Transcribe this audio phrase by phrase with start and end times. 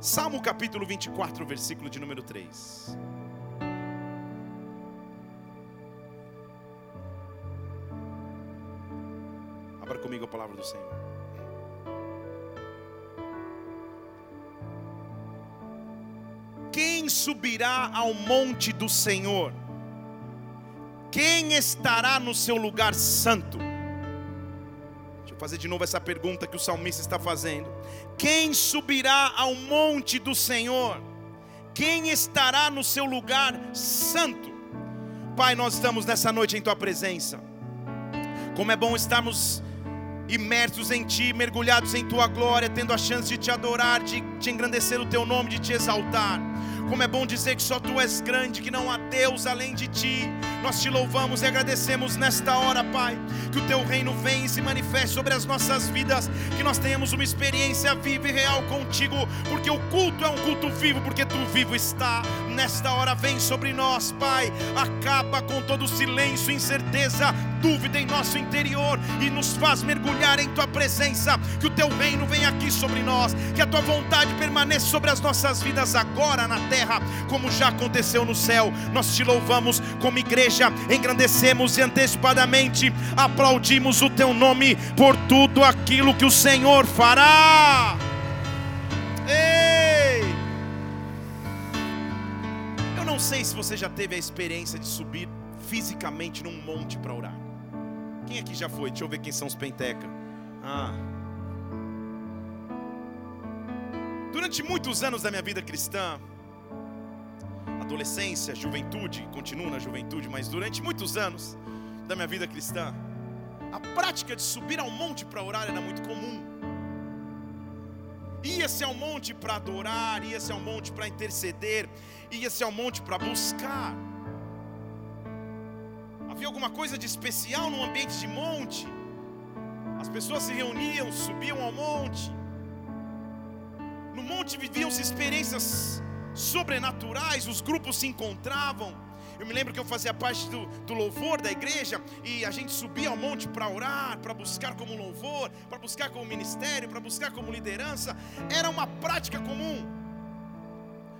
[0.00, 2.96] Salmo capítulo 24, versículo de número 3.
[9.82, 10.88] Abra comigo a palavra do Senhor.
[16.70, 19.52] Quem subirá ao monte do Senhor?
[21.10, 23.67] Quem estará no seu lugar santo?
[25.38, 27.70] Fazer de novo essa pergunta que o salmista está fazendo.
[28.16, 31.00] Quem subirá ao monte do Senhor?
[31.72, 34.50] Quem estará no seu lugar santo?
[35.36, 37.40] Pai, nós estamos nessa noite em tua presença.
[38.56, 39.62] Como é bom estarmos
[40.28, 44.50] imersos em Ti, mergulhados em Tua glória, tendo a chance de Te adorar, de te
[44.50, 46.47] engrandecer o Teu nome, de Te exaltar.
[46.88, 49.88] Como é bom dizer que só Tu és grande, que não há Deus além de
[49.88, 50.28] Ti.
[50.62, 53.16] Nós te louvamos e agradecemos nesta hora, Pai,
[53.52, 57.12] que o Teu reino venha e se manifeste sobre as nossas vidas, que nós tenhamos
[57.12, 59.16] uma experiência viva e real contigo,
[59.48, 62.22] porque o culto é um culto vivo, porque Tu vivo está.
[62.48, 67.32] Nesta hora vem sobre nós, Pai, acaba com todo silêncio, incerteza,
[67.62, 72.26] dúvida em nosso interior e nos faz mergulhar em Tua presença, que o Teu reino
[72.26, 76.58] venha aqui sobre nós, que a Tua vontade permaneça sobre as nossas vidas agora na
[76.68, 76.77] terra,
[77.28, 78.72] como já aconteceu no céu.
[78.92, 86.24] Nós te louvamos como igreja, engrandecemos antecipadamente aplaudimos o Teu nome por tudo aquilo que
[86.24, 87.96] o Senhor fará.
[89.28, 90.22] Ei!
[92.96, 95.28] Eu não sei se você já teve a experiência de subir
[95.68, 97.34] fisicamente num monte para orar.
[98.26, 98.90] Quem aqui já foi?
[98.90, 100.06] Deixa eu ver quem são os penteca.
[100.62, 100.92] Ah.
[104.32, 106.20] Durante muitos anos da minha vida cristã,
[107.88, 111.56] adolescência, juventude, continuo na juventude, mas durante muitos anos
[112.06, 112.94] da minha vida cristã,
[113.76, 116.36] a prática de subir ao monte para orar era muito comum.
[118.44, 121.88] Ia-se ao monte para adorar, ia-se ao monte para interceder,
[122.30, 123.94] ia-se ao monte para buscar.
[126.30, 128.86] Havia alguma coisa de especial no ambiente de monte.
[130.02, 132.30] As pessoas se reuniam, subiam ao monte.
[134.14, 136.02] No monte viviam-se experiências
[136.34, 138.94] sobrenaturais, os grupos se encontravam.
[139.38, 142.72] Eu me lembro que eu fazia parte do, do louvor da igreja e a gente
[142.72, 147.30] subia ao monte para orar, para buscar como louvor, para buscar como ministério, para buscar
[147.30, 148.16] como liderança.
[148.50, 149.86] Era uma prática comum,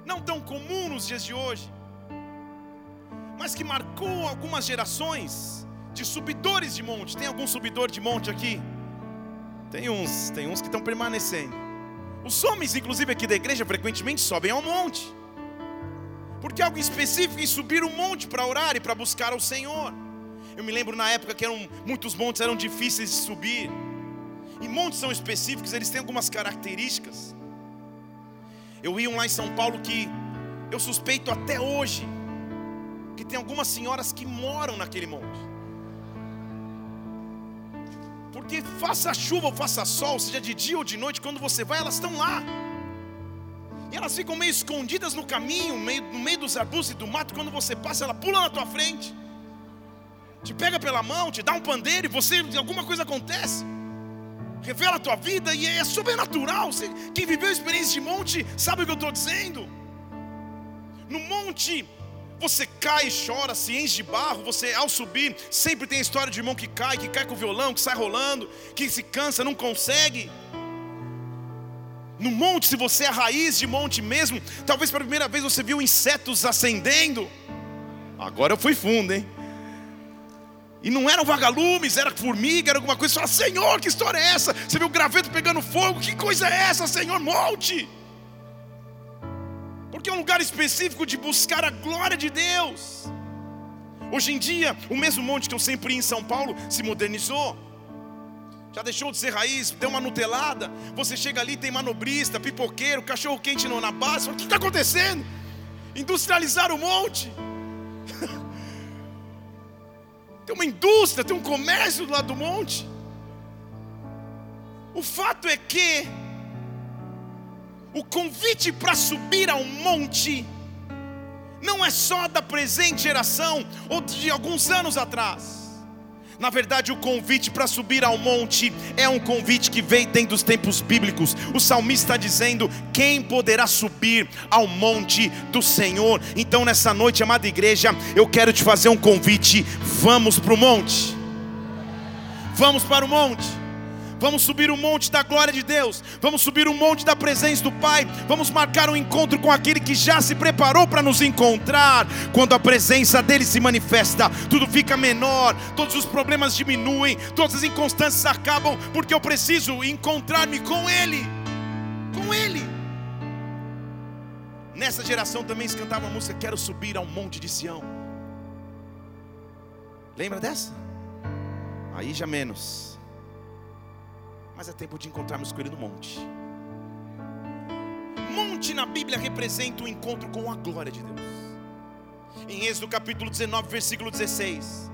[0.04, 1.72] não tão comum nos dias de hoje,
[3.38, 5.64] mas que marcou algumas gerações
[5.94, 7.16] de subidores de monte.
[7.16, 8.60] Tem algum subidor de monte aqui?
[9.70, 11.67] Tem uns, tem uns que estão permanecendo.
[12.24, 15.12] Os homens, inclusive aqui da igreja, frequentemente sobem ao monte.
[16.40, 19.92] Porque algo específico em subir um monte para orar e para buscar ao Senhor.
[20.56, 23.70] Eu me lembro na época que eram, muitos montes eram difíceis de subir.
[24.60, 27.34] E montes são específicos, eles têm algumas características.
[28.82, 30.08] Eu vi um lá em São Paulo que
[30.70, 32.06] eu suspeito até hoje
[33.16, 35.47] que tem algumas senhoras que moram naquele monte.
[38.32, 41.78] Porque faça chuva ou faça sol, seja de dia ou de noite, quando você vai,
[41.78, 42.42] elas estão lá.
[43.90, 47.34] E elas ficam meio escondidas no caminho, meio, no meio dos arbustos e do mato.
[47.34, 49.14] Quando você passa, ela pula na tua frente,
[50.44, 53.64] te pega pela mão, te dá um pandeiro e você alguma coisa acontece.
[54.62, 56.68] Revela a tua vida e é sobrenatural.
[57.14, 59.66] Quem viveu a experiência de monte sabe o que eu estou dizendo.
[61.08, 61.88] No monte
[62.40, 64.44] você cai e chora, se enche de barro.
[64.44, 67.36] Você, ao subir, sempre tem a história de irmão que cai, que cai com o
[67.36, 70.30] violão, que sai rolando, que se cansa, não consegue.
[72.18, 75.62] No monte, se você é a raiz de monte mesmo, talvez pela primeira vez você
[75.62, 77.28] viu insetos acendendo.
[78.18, 79.26] Agora eu fui fundo, hein?
[80.82, 83.14] E não eram vagalumes, era formiga, era alguma coisa.
[83.14, 84.52] Você fala, Senhor, que história é essa?
[84.52, 86.00] Você viu o graveto pegando fogo?
[86.00, 87.18] Que coisa é essa, Senhor?
[87.18, 87.88] Monte!
[89.98, 93.06] Porque é um lugar específico de buscar a glória de Deus.
[94.12, 97.58] Hoje em dia, o mesmo monte que eu sempre ia em São Paulo se modernizou.
[98.72, 100.70] Já deixou de ser raiz, deu uma nutelada.
[100.94, 104.30] Você chega ali, tem manobrista, pipoqueiro, cachorro quente na base.
[104.30, 105.26] O que está acontecendo?
[105.96, 107.32] Industrializar o monte.
[110.46, 112.88] tem uma indústria, tem um comércio do lado do monte.
[114.94, 116.06] O fato é que
[117.94, 120.44] o convite para subir ao monte
[121.62, 125.58] não é só da presente geração ou de alguns anos atrás.
[126.38, 130.44] Na verdade, o convite para subir ao monte é um convite que vem dentro dos
[130.44, 131.36] tempos bíblicos.
[131.52, 136.20] O salmista está dizendo: Quem poderá subir ao monte do Senhor?
[136.36, 139.62] Então, nessa noite, amada igreja, eu quero te fazer um convite.
[140.00, 141.16] Vamos para o monte.
[142.54, 143.57] Vamos para o monte.
[144.18, 146.02] Vamos subir o monte da glória de Deus.
[146.20, 148.04] Vamos subir o monte da presença do Pai.
[148.26, 152.06] Vamos marcar um encontro com aquele que já se preparou para nos encontrar.
[152.32, 157.62] Quando a presença dele se manifesta, tudo fica menor, todos os problemas diminuem, todas as
[157.62, 161.24] inconstâncias acabam, porque eu preciso encontrar-me com ele.
[162.14, 162.62] Com ele.
[164.74, 167.82] Nessa geração também se cantava a música Quero subir ao monte de Sião.
[170.16, 170.72] Lembra dessa?
[171.94, 172.87] Aí já menos
[174.58, 176.18] mas é tempo de encontrarmos com Ele no monte.
[178.34, 181.20] Monte na Bíblia representa o um encontro com a glória de Deus.
[182.48, 184.90] Em Êxodo capítulo 19, versículo 16,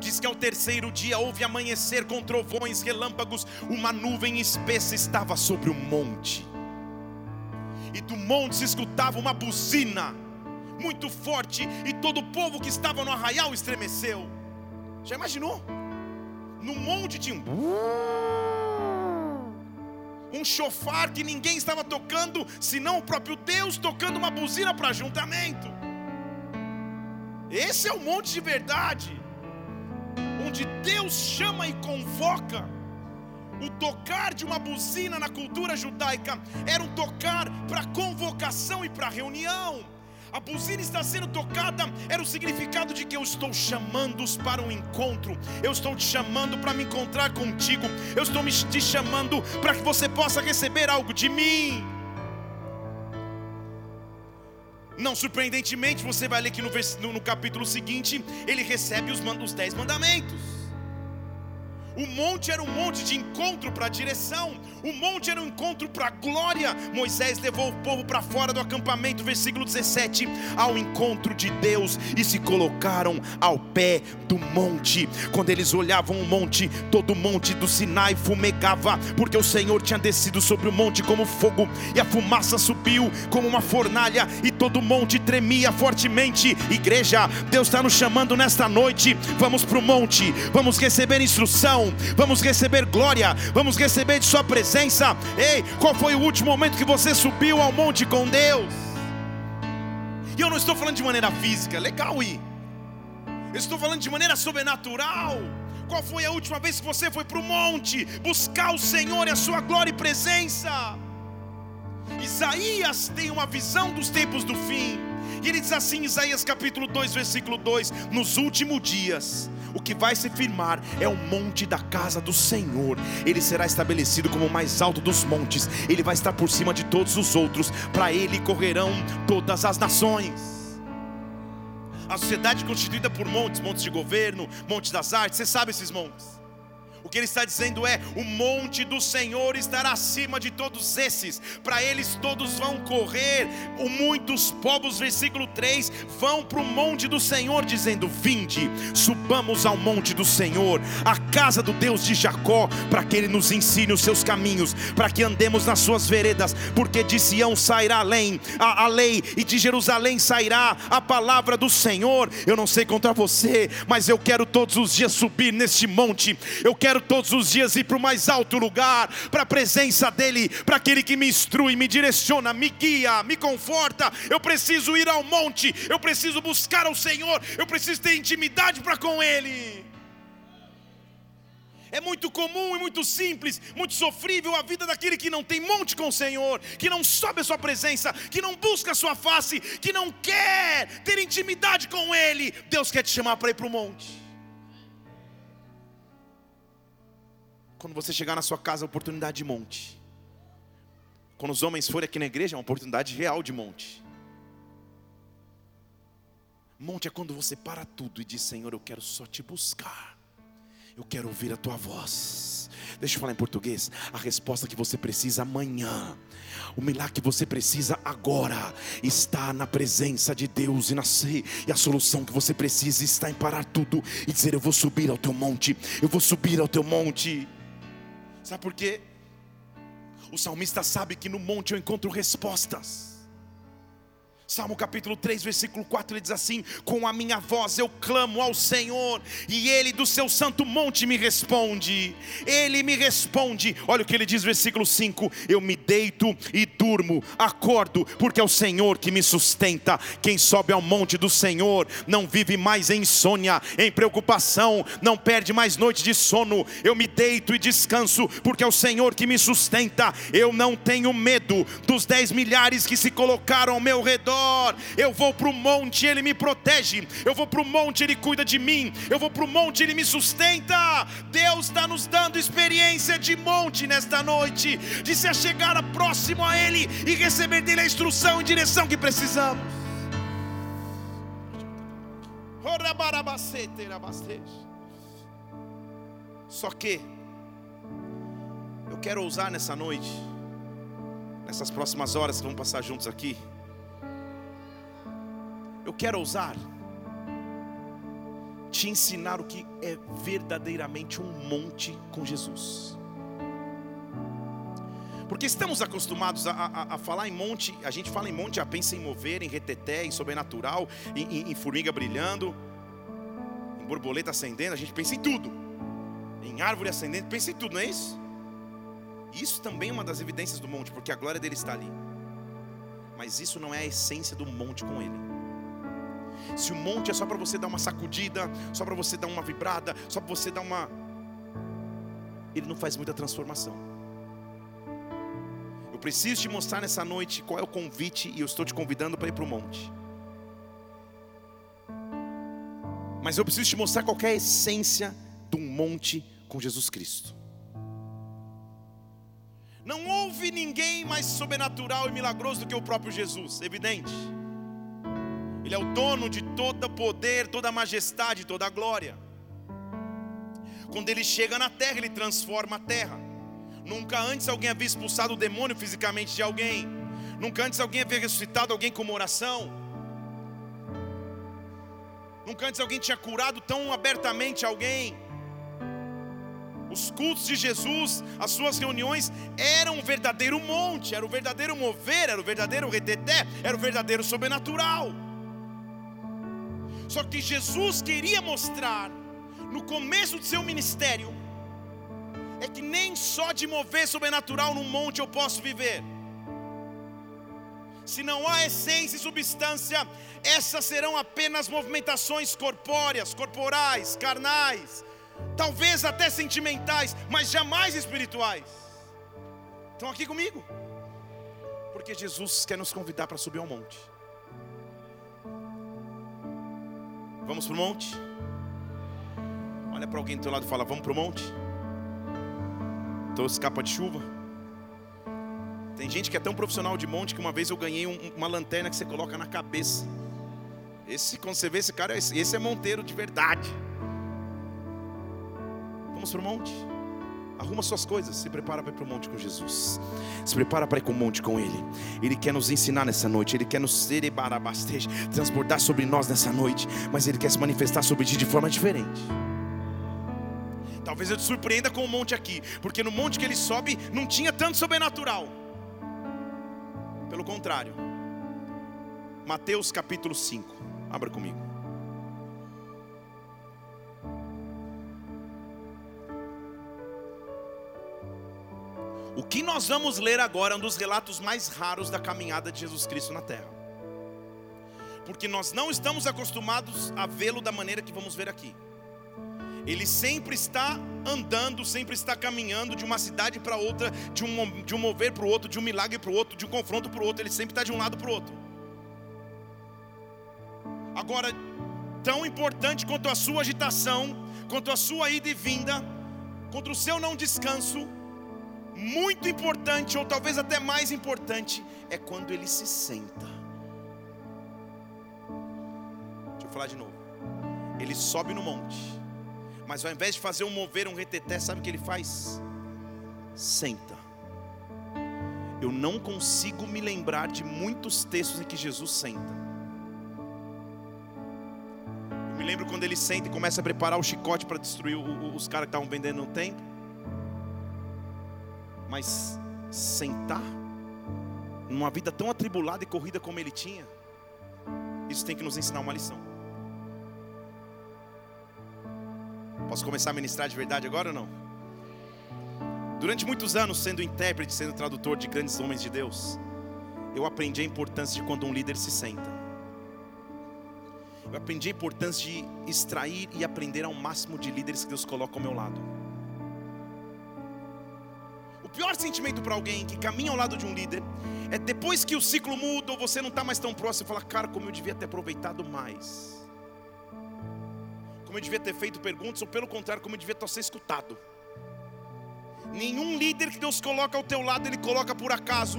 [0.00, 5.68] diz que ao terceiro dia houve amanhecer com trovões, relâmpagos, uma nuvem espessa estava sobre
[5.68, 6.48] o monte,
[7.92, 10.14] e do monte se escutava uma buzina
[10.80, 14.26] muito forte, e todo o povo que estava no arraial estremeceu.
[15.04, 15.62] Já imaginou?
[16.64, 17.44] No monte tinha um.
[20.32, 25.68] Um chofar que ninguém estava tocando, senão o próprio Deus tocando uma buzina para ajuntamento.
[27.50, 29.22] Esse é o monte de verdade,
[30.44, 32.68] onde Deus chama e convoca.
[33.62, 39.08] O tocar de uma buzina na cultura judaica era um tocar para convocação e para
[39.08, 39.93] reunião.
[40.34, 44.68] A buzina está sendo tocada, era o significado de que eu estou chamando-os para um
[44.68, 47.86] encontro, eu estou te chamando para me encontrar contigo,
[48.16, 51.84] eu estou te chamando para que você possa receber algo de mim.
[54.98, 59.72] Não surpreendentemente, você vai ler que no, no, capítulo seguinte, ele recebe os, os dez
[59.72, 60.63] mandamentos.
[61.96, 64.52] O monte era um monte de encontro para a direção,
[64.82, 66.74] o monte era um encontro para a glória.
[66.92, 72.24] Moisés levou o povo para fora do acampamento, versículo 17, ao encontro de Deus e
[72.24, 75.08] se colocaram ao pé do monte.
[75.30, 79.98] Quando eles olhavam o monte, todo o monte do Sinai fumegava, porque o Senhor tinha
[79.98, 84.80] descido sobre o monte como fogo, e a fumaça subiu como uma fornalha, e todo
[84.80, 86.56] o monte tremia fortemente.
[86.70, 89.14] Igreja, Deus está nos chamando nesta noite.
[89.38, 91.83] Vamos para o monte, vamos receber instrução
[92.16, 95.16] vamos receber glória, vamos receber de Sua presença.
[95.36, 98.72] Ei, qual foi o último momento que você subiu ao monte com Deus?
[100.36, 102.16] E eu não estou falando de maneira física, legal.
[102.22, 105.38] Eu estou falando de maneira sobrenatural.
[105.88, 109.30] Qual foi a última vez que você foi para o monte buscar o Senhor e
[109.30, 110.98] a sua glória e presença?
[112.20, 114.98] Isaías tem uma visão dos tempos do fim.
[115.44, 120.16] E ele diz assim, Isaías capítulo 2, versículo 2: Nos últimos dias o que vai
[120.16, 122.96] se firmar é o monte da casa do Senhor.
[123.26, 125.68] Ele será estabelecido como o mais alto dos montes.
[125.86, 127.70] Ele vai estar por cima de todos os outros.
[127.92, 128.90] Para ele correrão
[129.26, 130.80] todas as nações.
[132.08, 136.33] A sociedade constituída por montes, montes de governo, montes das artes, você sabe esses montes.
[137.14, 141.80] Que ele está dizendo é: o monte do Senhor estará acima de todos esses, para
[141.80, 143.46] eles todos vão correr.
[143.78, 149.76] O muitos povos, versículo 3, vão para o monte do Senhor, dizendo: Vinde, subamos ao
[149.76, 154.00] monte do Senhor, a casa do Deus de Jacó, para que ele nos ensine os
[154.00, 158.88] seus caminhos, para que andemos nas suas veredas, porque de Sião sairá além a, a
[158.88, 162.28] lei, e de Jerusalém sairá a palavra do Senhor.
[162.44, 166.74] Eu não sei contra você, mas eu quero todos os dias subir neste monte, eu
[166.74, 170.76] quero todos os dias ir para o mais alto lugar, para a presença dEle, para
[170.76, 174.12] aquele que me instrui, me direciona, me guia, me conforta.
[174.28, 178.96] Eu preciso ir ao monte, eu preciso buscar ao Senhor, eu preciso ter intimidade para
[178.96, 179.84] com Ele.
[181.94, 185.94] É muito comum e muito simples, muito sofrível a vida daquele que não tem monte
[185.94, 189.60] com o Senhor, que não sobe a sua presença, que não busca a sua face,
[189.60, 192.50] que não quer ter intimidade com Ele.
[192.68, 194.23] Deus quer te chamar para ir para o monte.
[197.84, 200.00] Quando você chegar na sua casa, oportunidade de monte.
[201.36, 204.02] Quando os homens forem aqui na igreja, é uma oportunidade real de monte.
[206.78, 210.18] Monte é quando você para tudo e diz: Senhor, eu quero só te buscar.
[210.96, 212.70] Eu quero ouvir a tua voz.
[212.98, 213.90] Deixa eu falar em português.
[214.14, 216.16] A resposta que você precisa amanhã,
[216.74, 218.72] o milagre que você precisa agora,
[219.02, 221.44] está na presença de Deus e nascer.
[221.68, 225.10] E a solução que você precisa está em parar tudo e dizer: Eu vou subir
[225.10, 225.76] ao teu monte.
[226.00, 227.46] Eu vou subir ao teu monte.
[228.44, 229.00] Sabe por quê?
[230.30, 233.13] O salmista sabe que no monte eu encontro respostas.
[234.46, 238.52] Salmo capítulo 3, versículo 4, ele diz assim: Com a minha voz eu clamo ao
[238.52, 242.14] Senhor, e Ele do seu santo monte me responde.
[242.46, 243.74] Ele me responde.
[243.88, 248.44] Olha o que ele diz, versículo 5: Eu me deito e durmo, acordo, porque é
[248.44, 249.98] o Senhor que me sustenta.
[250.20, 255.54] Quem sobe ao monte do Senhor não vive mais em insônia, em preocupação, não perde
[255.54, 256.66] mais noite de sono.
[256.84, 260.12] Eu me deito e descanso, porque é o Senhor que me sustenta.
[260.34, 264.33] Eu não tenho medo dos dez milhares que se colocaram ao meu redor
[264.96, 267.06] Eu vou para o monte, Ele me protege.
[267.24, 268.92] Eu vou para o monte, Ele cuida de mim.
[269.10, 271.06] Eu vou para o monte, Ele me sustenta.
[271.30, 276.88] Deus está nos dando experiência de monte nesta noite, de se chegar próximo a Ele
[277.06, 279.62] e receber dele a instrução e direção que precisamos.
[286.48, 287.00] Só que
[288.90, 290.10] eu quero ousar nessa noite,
[291.46, 293.36] nessas próximas horas que vamos passar juntos aqui
[295.84, 296.56] eu quero ousar
[298.74, 302.98] te ensinar o que é verdadeiramente um monte com Jesus.
[305.28, 308.66] Porque estamos acostumados a, a, a, falar em monte, a gente fala em monte, já
[308.66, 312.54] pensa em mover, em reteté, em sobrenatural, em, em, em formiga brilhando,
[313.80, 315.50] em borboleta acendendo, a gente pensa em tudo.
[316.42, 318.20] Em árvore acendendo, pensa em tudo, não é isso?
[319.32, 321.90] Isso também é uma das evidências do monte, porque a glória dele está ali.
[323.16, 325.33] Mas isso não é a essência do monte com ele.
[326.56, 329.42] Se o monte é só para você dar uma sacudida, só para você dar uma
[329.42, 330.88] vibrada, só para você dar uma.
[332.54, 333.74] Ele não faz muita transformação.
[335.92, 339.16] Eu preciso te mostrar nessa noite qual é o convite e eu estou te convidando
[339.16, 339.92] para ir para o monte.
[343.22, 345.14] Mas eu preciso te mostrar qual é a essência
[345.50, 347.34] de um monte com Jesus Cristo.
[349.84, 354.12] Não houve ninguém mais sobrenatural e milagroso do que o próprio Jesus, evidente.
[355.64, 359.16] Ele é o dono de todo poder, toda majestade, toda glória.
[360.92, 363.18] Quando ele chega na terra, ele transforma a terra.
[363.84, 366.86] Nunca antes alguém havia expulsado o demônio fisicamente de alguém.
[367.40, 369.72] Nunca antes alguém havia ressuscitado alguém com uma oração.
[372.46, 375.16] Nunca antes alguém tinha curado tão abertamente alguém.
[376.90, 382.28] Os cultos de Jesus, as suas reuniões eram um verdadeiro monte, era o verdadeiro mover,
[382.28, 385.23] era o verdadeiro reteté, era o verdadeiro sobrenatural.
[387.08, 389.10] Só que Jesus queria mostrar,
[389.70, 391.32] no começo do seu ministério,
[392.60, 396.02] é que nem só de mover sobrenatural no monte eu posso viver.
[398.04, 400.06] Se não há essência e substância,
[400.42, 405.04] essas serão apenas movimentações corpóreas, corporais, carnais,
[405.56, 408.64] talvez até sentimentais, mas jamais espirituais.
[409.92, 410.62] Estão aqui comigo?
[411.92, 413.98] Porque Jesus quer nos convidar para subir ao monte.
[417.46, 418.14] Vamos para o monte?
[419.92, 421.42] Olha para alguém do teu lado e fala: Vamos para o monte?
[423.34, 424.20] Trouxe capa de chuva.
[425.96, 428.46] Tem gente que é tão profissional de monte que uma vez eu ganhei um, uma
[428.46, 430.06] lanterna que você coloca na cabeça.
[431.06, 433.68] Esse, quando você vê esse cara, esse, esse é monteiro de verdade.
[436.14, 436.72] Vamos para o monte?
[437.58, 440.00] Arruma suas coisas, se prepara para ir para o monte com Jesus.
[440.44, 441.84] Se prepara para ir com o monte com Ele.
[442.22, 443.56] Ele quer nos ensinar nessa noite.
[443.56, 446.88] Ele quer nos cerebarabasteja, transbordar sobre nós nessa noite.
[447.12, 449.22] Mas Ele quer se manifestar sobre ti de forma diferente.
[451.04, 454.26] Talvez eu te surpreenda com o monte aqui, porque no monte que ele sobe não
[454.26, 455.46] tinha tanto sobrenatural.
[457.28, 457.94] Pelo contrário.
[459.46, 460.74] Mateus capítulo 5.
[461.10, 461.63] Abra comigo.
[469.36, 472.80] O que nós vamos ler agora é um dos relatos mais raros da caminhada de
[472.80, 473.68] Jesus Cristo na terra.
[475.26, 478.74] Porque nós não estamos acostumados a vê-lo da maneira que vamos ver aqui.
[479.86, 484.94] Ele sempre está andando, sempre está caminhando de uma cidade para outra, de um, de
[484.94, 487.22] um mover para o outro, de um milagre para o outro, de um confronto para
[487.22, 487.42] o outro.
[487.42, 488.54] Ele sempre está de um lado para o outro.
[491.14, 491.48] Agora,
[492.22, 494.36] tão importante quanto a sua agitação,
[494.68, 496.02] quanto a sua ida e vinda,
[496.70, 498.08] quanto o seu não descanso,
[498.94, 503.46] muito importante, ou talvez até mais importante, é quando ele se senta.
[506.52, 507.12] Deixa eu falar de novo.
[507.98, 508.96] Ele sobe no monte,
[509.86, 512.60] mas ao invés de fazer um mover, um reteté, sabe o que ele faz?
[513.54, 514.14] Senta.
[515.80, 519.64] Eu não consigo me lembrar de muitos textos em que Jesus senta.
[522.50, 525.68] Eu me lembro quando ele senta e começa a preparar o chicote para destruir os
[525.68, 526.93] caras que estavam vendendo no templo.
[529.08, 529.58] Mas
[529.90, 530.62] sentar
[531.88, 534.06] numa vida tão atribulada e corrida como ele tinha,
[535.28, 536.38] isso tem que nos ensinar uma lição.
[539.88, 541.48] Posso começar a ministrar de verdade agora ou não?
[543.20, 546.58] Durante muitos anos, sendo intérprete, sendo tradutor de grandes homens de Deus,
[547.34, 549.50] eu aprendi a importância de quando um líder se senta.
[551.50, 555.54] Eu aprendi a importância de extrair e aprender ao máximo de líderes que Deus coloca
[555.54, 556.00] ao meu lado.
[558.94, 561.22] Pior sentimento para alguém que caminha ao lado de um líder
[561.70, 564.42] é depois que o ciclo muda ou você não está mais tão próximo, você fala,
[564.42, 566.64] cara, como eu devia ter aproveitado mais.
[568.44, 571.36] Como eu devia ter feito perguntas, ou pelo contrário, como eu devia ter sido escutado.
[572.92, 575.98] Nenhum líder que Deus coloca ao teu lado, Ele coloca por acaso.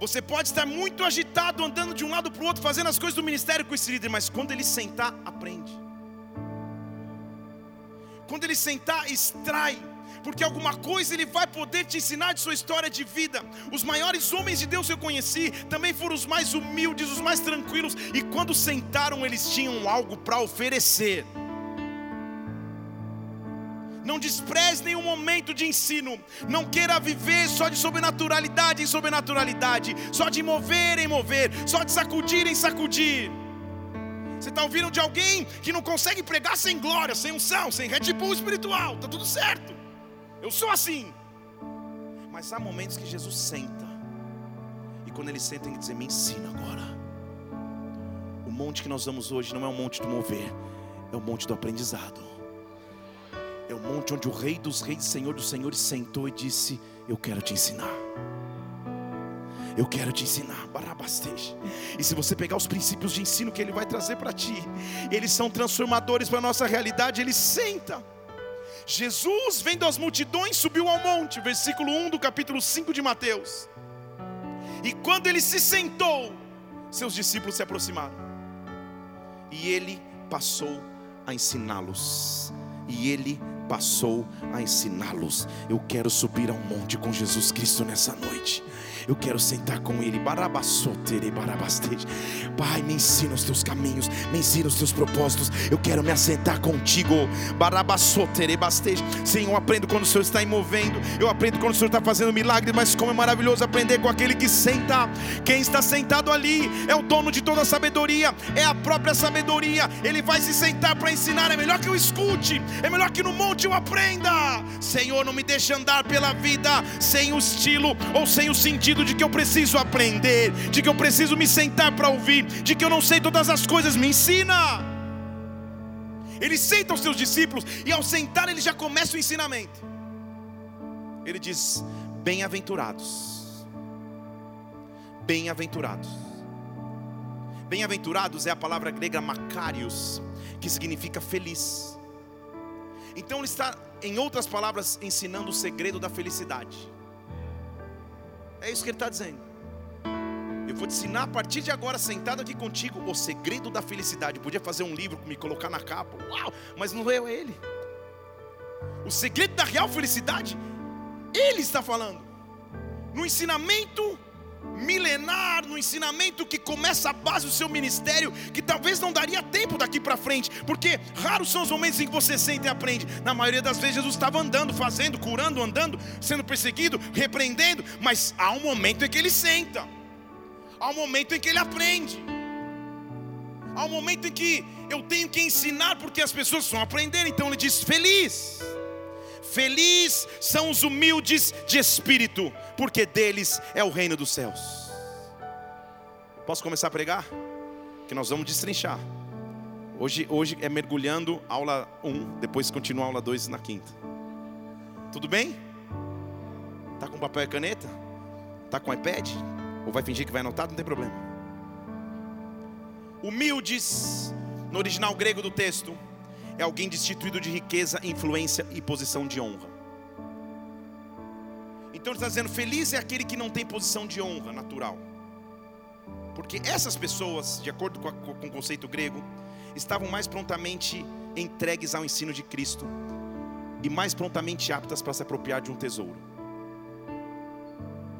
[0.00, 3.14] Você pode estar muito agitado, andando de um lado para o outro, fazendo as coisas
[3.14, 5.72] do ministério com esse líder, mas quando ele sentar, aprende.
[8.26, 9.78] Quando ele sentar, extrai,
[10.22, 13.42] porque alguma coisa ele vai poder te ensinar de sua história de vida.
[13.72, 17.40] Os maiores homens de Deus que eu conheci também foram os mais humildes, os mais
[17.40, 21.24] tranquilos, e quando sentaram, eles tinham algo para oferecer.
[24.04, 26.18] Não despreze nenhum momento de ensino.
[26.48, 31.92] Não queira viver só de sobrenaturalidade em sobrenaturalidade, só de mover em mover, só de
[31.92, 33.30] sacudir em sacudir.
[34.40, 38.12] Você está ouvindo de alguém que não consegue pregar sem glória, sem unção, sem Red
[38.14, 38.94] Bull espiritual.
[38.94, 39.79] Está tudo certo.
[40.42, 41.12] Eu sou assim.
[42.30, 43.86] Mas há momentos que Jesus senta.
[45.06, 46.98] E quando ele senta, ele diz: Me ensina agora.
[48.46, 50.52] O monte que nós vamos hoje não é um monte do mover,
[51.12, 52.20] é o monte do aprendizado.
[53.68, 57.16] É o monte onde o Rei dos Reis, Senhor dos Senhores, sentou e disse: Eu
[57.16, 57.94] quero te ensinar.
[59.76, 61.56] Eu quero te ensinar, Barabasteja.
[61.98, 64.56] E se você pegar os princípios de ensino que Ele vai trazer para ti,
[65.10, 67.20] eles são transformadores para a nossa realidade.
[67.20, 68.02] Ele senta.
[68.86, 73.68] Jesus, vendo as multidões, subiu ao monte, versículo 1 do capítulo 5 de Mateus.
[74.82, 76.32] E quando ele se sentou,
[76.90, 78.14] seus discípulos se aproximaram.
[79.50, 80.82] E ele passou
[81.26, 82.52] a ensiná-los.
[82.88, 85.46] E ele passou a ensiná-los.
[85.68, 88.62] Eu quero subir ao monte com Jesus Cristo nessa noite.
[89.08, 90.20] Eu quero sentar com Ele.
[92.56, 95.50] Pai, me ensina os teus caminhos, me ensina os teus propósitos.
[95.70, 97.14] Eu quero me assentar contigo.
[99.24, 101.00] Senhor, eu aprendo quando o Senhor está movendo.
[101.18, 102.72] Eu aprendo quando o Senhor está fazendo milagre.
[102.72, 105.08] Mas como é maravilhoso aprender com aquele que senta.
[105.44, 109.88] Quem está sentado ali é o dono de toda a sabedoria, é a própria sabedoria.
[110.04, 111.50] Ele vai se sentar para ensinar.
[111.50, 114.30] É melhor que eu escute, é melhor que no monte eu aprenda.
[114.80, 119.04] Senhor, não me deixe andar pela vida sem o estilo ou sem o sentido sentido
[119.04, 122.84] de que eu preciso aprender, de que eu preciso me sentar para ouvir, de que
[122.84, 124.80] eu não sei todas as coisas, me ensina.
[126.40, 129.80] Ele senta os seus discípulos e ao sentar ele já começa o ensinamento.
[131.24, 131.84] Ele diz:
[132.24, 133.64] Bem-aventurados.
[135.24, 136.08] Bem-aventurados.
[137.68, 140.20] Bem-aventurados é a palavra grega makarios,
[140.60, 141.96] que significa feliz.
[143.14, 146.76] Então ele está, em outras palavras, ensinando o segredo da felicidade.
[148.60, 149.38] É isso que ele está dizendo.
[150.68, 154.38] Eu vou te ensinar a partir de agora, sentado aqui contigo, o segredo da felicidade.
[154.38, 157.58] Eu podia fazer um livro, me colocar na capa, uau, mas não é ele.
[159.04, 160.56] O segredo da real felicidade,
[161.34, 162.20] ele está falando.
[163.12, 164.18] No ensinamento
[164.80, 169.78] milenar, no ensinamento que começa a base do seu ministério, que talvez não daria tempo
[169.78, 173.06] daqui para frente, porque raros são os momentos em que você sente e aprende.
[173.22, 178.50] Na maioria das vezes Jesus estava andando, fazendo, curando, andando, sendo perseguido, repreendendo, mas há
[178.52, 179.86] um momento em que ele senta.
[180.78, 182.18] Há um momento em que ele aprende.
[183.76, 187.48] Há um momento em que eu tenho que ensinar porque as pessoas vão aprender, então
[187.48, 188.60] ele diz: "Feliz
[189.42, 194.60] Feliz são os humildes de espírito, porque deles é o reino dos céus.
[196.46, 197.24] Posso começar a pregar?
[198.06, 198.98] Que nós vamos destrinchar.
[199.98, 203.92] Hoje, hoje é mergulhando aula 1, depois continua aula 2 na quinta.
[205.12, 205.56] Tudo bem?
[206.98, 207.88] Tá com papel e caneta?
[208.70, 209.28] Tá com iPad?
[209.86, 210.68] Ou vai fingir que vai anotar?
[210.68, 211.12] Não tem problema.
[213.22, 214.34] Humildes,
[214.70, 215.96] no original grego do texto,
[216.60, 219.66] é alguém destituído de riqueza, influência e posição de honra.
[221.94, 224.98] Então ele está dizendo: feliz é aquele que não tem posição de honra natural.
[226.34, 229.24] Porque essas pessoas, de acordo com, a, com o conceito grego,
[229.74, 232.86] estavam mais prontamente entregues ao ensino de Cristo
[233.82, 236.16] e mais prontamente aptas para se apropriar de um tesouro.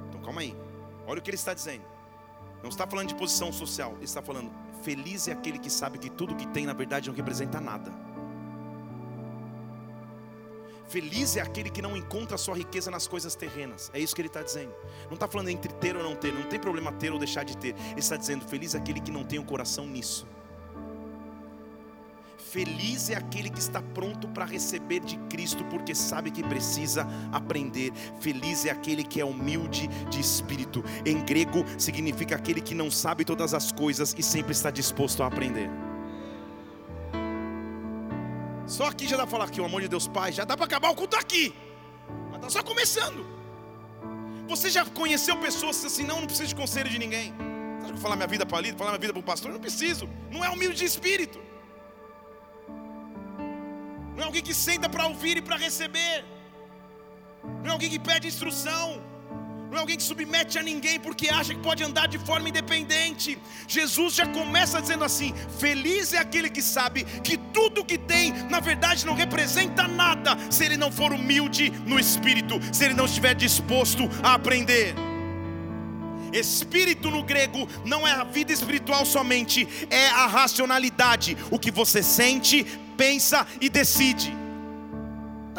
[0.09, 0.57] Então calma aí,
[1.07, 1.85] olha o que ele está dizendo.
[2.62, 4.50] Não está falando de posição social, ele está falando:
[4.81, 8.09] feliz é aquele que sabe que tudo que tem na verdade não representa nada.
[10.90, 13.92] Feliz é aquele que não encontra sua riqueza nas coisas terrenas.
[13.94, 14.74] É isso que ele está dizendo.
[15.07, 16.33] Não está falando entre ter ou não ter.
[16.33, 17.76] Não tem problema ter ou deixar de ter.
[17.92, 20.26] Ele está dizendo: feliz é aquele que não tem o coração nisso.
[22.50, 27.92] Feliz é aquele que está pronto para receber de Cristo, porque sabe que precisa aprender.
[28.18, 30.83] Feliz é aquele que é humilde de espírito.
[31.07, 35.29] Em grego, significa aquele que não sabe todas as coisas e sempre está disposto a
[35.29, 35.70] aprender.
[38.76, 40.66] Só aqui já dá para falar que o amor de Deus Pai, já dá para
[40.70, 41.52] acabar o culto aqui.
[42.30, 43.20] Mas está só começando.
[44.52, 47.28] Você já conheceu pessoas assim, não, não preciso de conselho de ninguém.
[47.33, 49.50] Você acha que falar minha vida para ali, falar minha vida para o pastor?
[49.56, 50.09] Não preciso.
[50.35, 51.40] Não é humilde de espírito.
[54.14, 56.24] Não é alguém que senta para ouvir e para receber.
[57.62, 58.85] Não é alguém que pede instrução
[59.70, 63.38] não é alguém que submete a ninguém porque acha que pode andar de forma independente.
[63.68, 68.59] Jesus já começa dizendo assim: Feliz é aquele que sabe que tudo que tem, na
[68.59, 73.35] verdade, não representa nada se ele não for humilde no espírito, se ele não estiver
[73.35, 74.92] disposto a aprender.
[76.33, 82.02] Espírito no grego não é a vida espiritual somente, é a racionalidade, o que você
[82.02, 82.64] sente,
[82.96, 84.49] pensa e decide.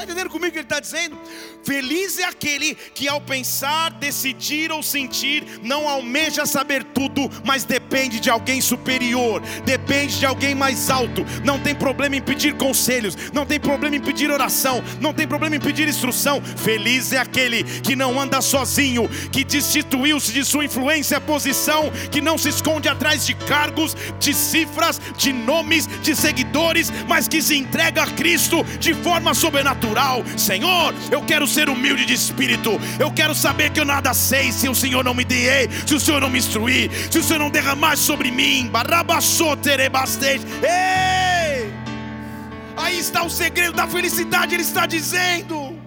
[0.01, 1.15] Está entendendo comigo o que ele está dizendo?
[1.63, 8.19] Feliz é aquele que, ao pensar, decidir ou sentir, não almeja saber tudo, mas depende
[8.19, 11.23] de alguém superior, depende de alguém mais alto.
[11.45, 15.55] Não tem problema em pedir conselhos, não tem problema em pedir oração, não tem problema
[15.55, 16.41] em pedir instrução.
[16.41, 22.39] Feliz é aquele que não anda sozinho, que destituiu-se de sua influência posição, que não
[22.39, 28.01] se esconde atrás de cargos, de cifras, de nomes, de seguidores, mas que se entrega
[28.01, 29.90] a Cristo de forma sobrenatural.
[30.37, 32.79] Senhor, eu quero ser humilde de espírito.
[32.99, 35.99] Eu quero saber que eu nada sei se o Senhor não me dei, se o
[35.99, 38.69] Senhor não me instruir, se o Senhor não derramar sobre mim.
[40.63, 41.71] Ei!
[42.77, 45.79] Aí está o segredo da felicidade, ele está dizendo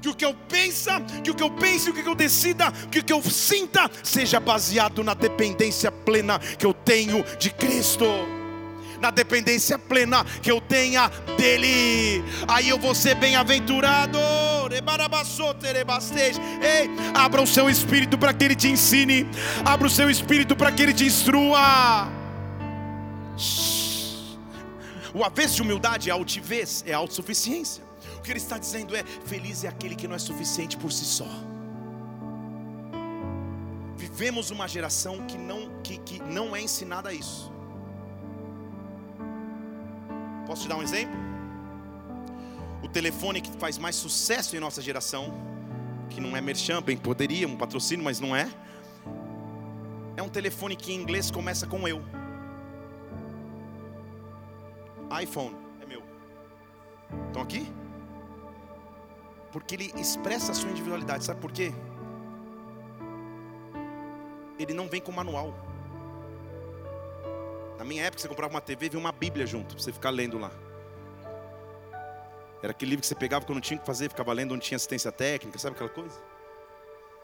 [0.00, 3.00] que o que eu pensa, que o que eu pense, o que eu decida, que
[3.00, 8.06] o que eu sinta seja baseado na dependência plena que eu tenho de Cristo
[9.00, 12.24] na dependência plena que eu tenha dele.
[12.48, 14.18] Aí eu vou ser bem-aventurado.
[16.62, 19.26] Ei, abra o seu espírito para que ele te ensine,
[19.64, 22.08] abra o seu espírito para que ele te instrua.
[25.14, 27.82] O avesso de humildade é altivez, é autossuficiência.
[28.18, 31.04] O que ele está dizendo é: feliz é aquele que não é suficiente por si
[31.04, 31.28] só.
[33.96, 37.55] Vivemos uma geração que não, que, que não é ensinada a isso.
[40.46, 41.14] Posso te dar um exemplo?
[42.82, 45.34] O telefone que faz mais sucesso em nossa geração,
[46.08, 48.48] que não é merchan, bem poderia, um patrocínio, mas não é.
[50.16, 52.02] É um telefone que em inglês começa com eu.
[55.20, 56.02] iPhone é meu.
[57.26, 57.66] Estão aqui?
[59.50, 61.72] Porque ele expressa a sua individualidade, sabe por quê?
[64.58, 65.65] Ele não vem com manual.
[67.78, 70.10] Na minha época, você comprava uma TV e vinha uma Bíblia junto, para você ficar
[70.10, 70.50] lendo lá.
[72.62, 75.12] Era aquele livro que você pegava quando tinha que fazer, ficava lendo onde tinha assistência
[75.12, 76.18] técnica, sabe aquela coisa?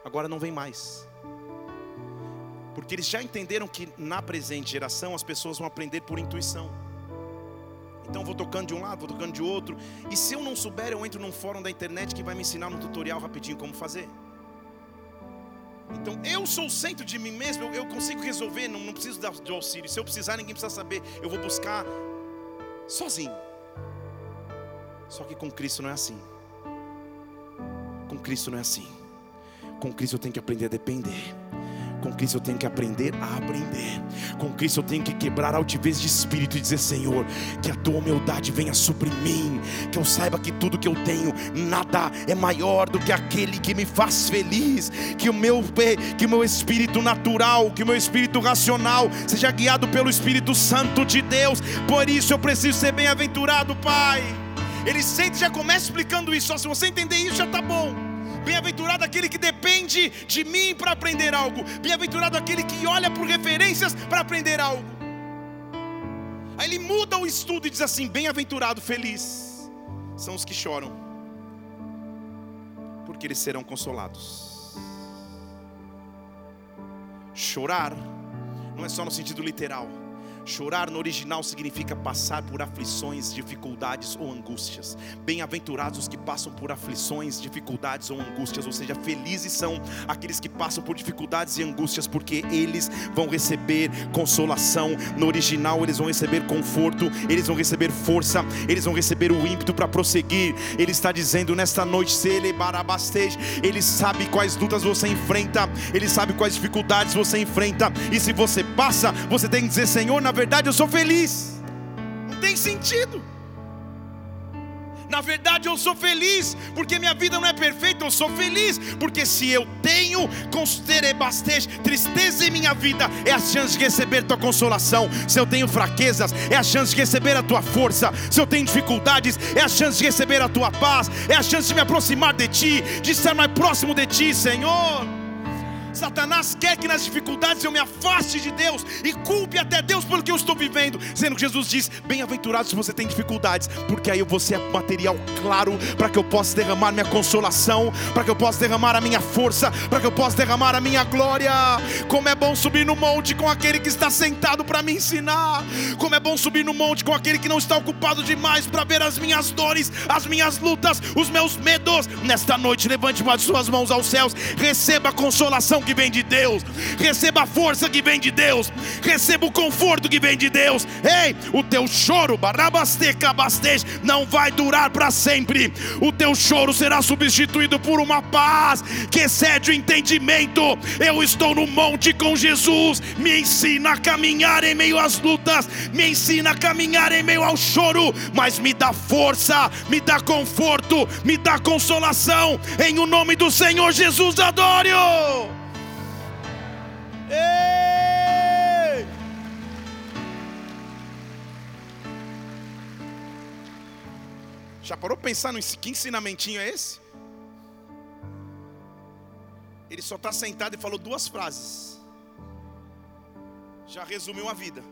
[0.05, 1.07] Agora não vem mais.
[2.75, 6.69] Porque eles já entenderam que na presente geração as pessoas vão aprender por intuição.
[8.07, 9.77] Então vou tocando de um lado, vou tocando de outro.
[10.09, 12.67] E se eu não souber, eu entro num fórum da internet que vai me ensinar
[12.67, 14.07] um tutorial rapidinho como fazer.
[15.91, 19.51] Então eu sou o centro de mim mesmo, eu, consigo resolver, não, não preciso de
[19.51, 19.89] auxílio.
[19.89, 21.01] Se eu precisar, ninguém precisa saber.
[21.21, 21.85] Eu vou buscar
[22.87, 23.35] sozinho.
[25.09, 26.19] Só que com Cristo não é assim.
[28.07, 28.87] Com Cristo não é assim.
[29.79, 31.35] Com Cristo eu tenho que aprender a depender.
[32.03, 34.01] Com Cristo eu tenho que aprender a aprender.
[34.37, 37.25] Com Cristo eu tenho que quebrar a altivez de espírito e dizer: Senhor,
[37.61, 39.61] que a tua humildade venha sobre mim.
[39.89, 43.73] Que eu saiba que tudo que eu tenho, nada é maior do que aquele que
[43.73, 44.91] me faz feliz.
[45.17, 45.63] Que o meu,
[46.17, 51.05] que o meu espírito natural, que o meu espírito racional seja guiado pelo Espírito Santo
[51.05, 51.61] de Deus.
[51.87, 54.21] Por isso eu preciso ser bem-aventurado, Pai.
[54.85, 56.47] Ele sempre já começa explicando isso.
[56.47, 58.12] Só se você entender isso, já está bom.
[58.43, 61.63] Bem-aventurado aquele que depende de mim para aprender algo.
[61.81, 64.83] Bem-aventurado aquele que olha por referências para aprender algo.
[66.57, 69.71] Aí ele muda o estudo e diz assim: Bem-aventurado, feliz
[70.15, 70.91] são os que choram,
[73.05, 74.75] porque eles serão consolados.
[77.33, 77.93] Chorar
[78.75, 79.87] não é só no sentido literal.
[80.45, 84.97] Chorar no original significa passar por aflições, dificuldades ou angústias.
[85.23, 90.49] Bem-aventurados os que passam por aflições, dificuldades ou angústias, ou seja, felizes são aqueles que
[90.49, 94.91] passam por dificuldades e angústias, porque eles vão receber consolação.
[95.17, 99.73] No original, eles vão receber conforto, eles vão receber força, eles vão receber o ímpeto
[99.73, 100.55] para prosseguir.
[100.77, 107.13] Ele está dizendo nesta noite, ele sabe quais lutas você enfrenta, ele sabe quais dificuldades
[107.13, 110.87] você enfrenta, e se você passa, você tem que dizer, Senhor, na verdade eu sou
[110.87, 111.61] feliz.
[112.29, 113.21] Não tem sentido.
[115.09, 119.27] Na verdade eu sou feliz, porque minha vida não é perfeita, eu sou feliz, porque
[119.27, 120.27] se eu tenho
[121.83, 125.07] tristeza em minha vida, é a chance de receber tua consolação.
[125.27, 128.11] Se eu tenho fraquezas, é a chance de receber a tua força.
[128.31, 131.67] Se eu tenho dificuldades, é a chance de receber a tua paz, é a chance
[131.67, 135.22] de me aproximar de ti, de estar mais próximo de ti, Senhor.
[135.93, 140.23] Satanás quer que nas dificuldades eu me afaste de Deus e culpe até Deus pelo
[140.23, 144.21] que eu estou vivendo, sendo que Jesus diz: Bem-aventurado se você tem dificuldades, porque aí
[144.23, 148.59] você é material claro para que eu possa derramar minha consolação, para que eu possa
[148.59, 151.51] derramar a minha força, para que eu possa derramar a minha glória.
[152.07, 155.63] Como é bom subir no monte com aquele que está sentado para me ensinar,
[155.97, 159.01] como é bom subir no monte com aquele que não está ocupado demais para ver
[159.01, 162.07] as minhas dores, as minhas lutas, os meus medos.
[162.23, 166.23] Nesta noite, levante uma de suas mãos aos céus, receba a consolação que vem de
[166.23, 166.63] Deus,
[166.97, 170.87] receba a força que vem de Deus, receba o conforto que vem de Deus.
[171.03, 172.39] Ei, o teu choro,
[174.03, 175.73] não vai durar para sempre.
[176.01, 180.77] O teu choro será substituído por uma paz que excede o entendimento.
[180.99, 186.11] Eu estou no monte com Jesus, me ensina a caminhar em meio às lutas, me
[186.11, 191.37] ensina a caminhar em meio ao choro, mas me dá força, me dá conforto, me
[191.37, 192.59] dá consolação.
[192.83, 195.63] Em o nome do Senhor Jesus, adoro.
[197.33, 199.07] Ei!
[204.81, 207.01] Já parou para pensar no que ensinamentinho é esse?
[209.89, 212.01] Ele só está sentado e falou duas frases.
[213.87, 214.83] Já resumiu a vida.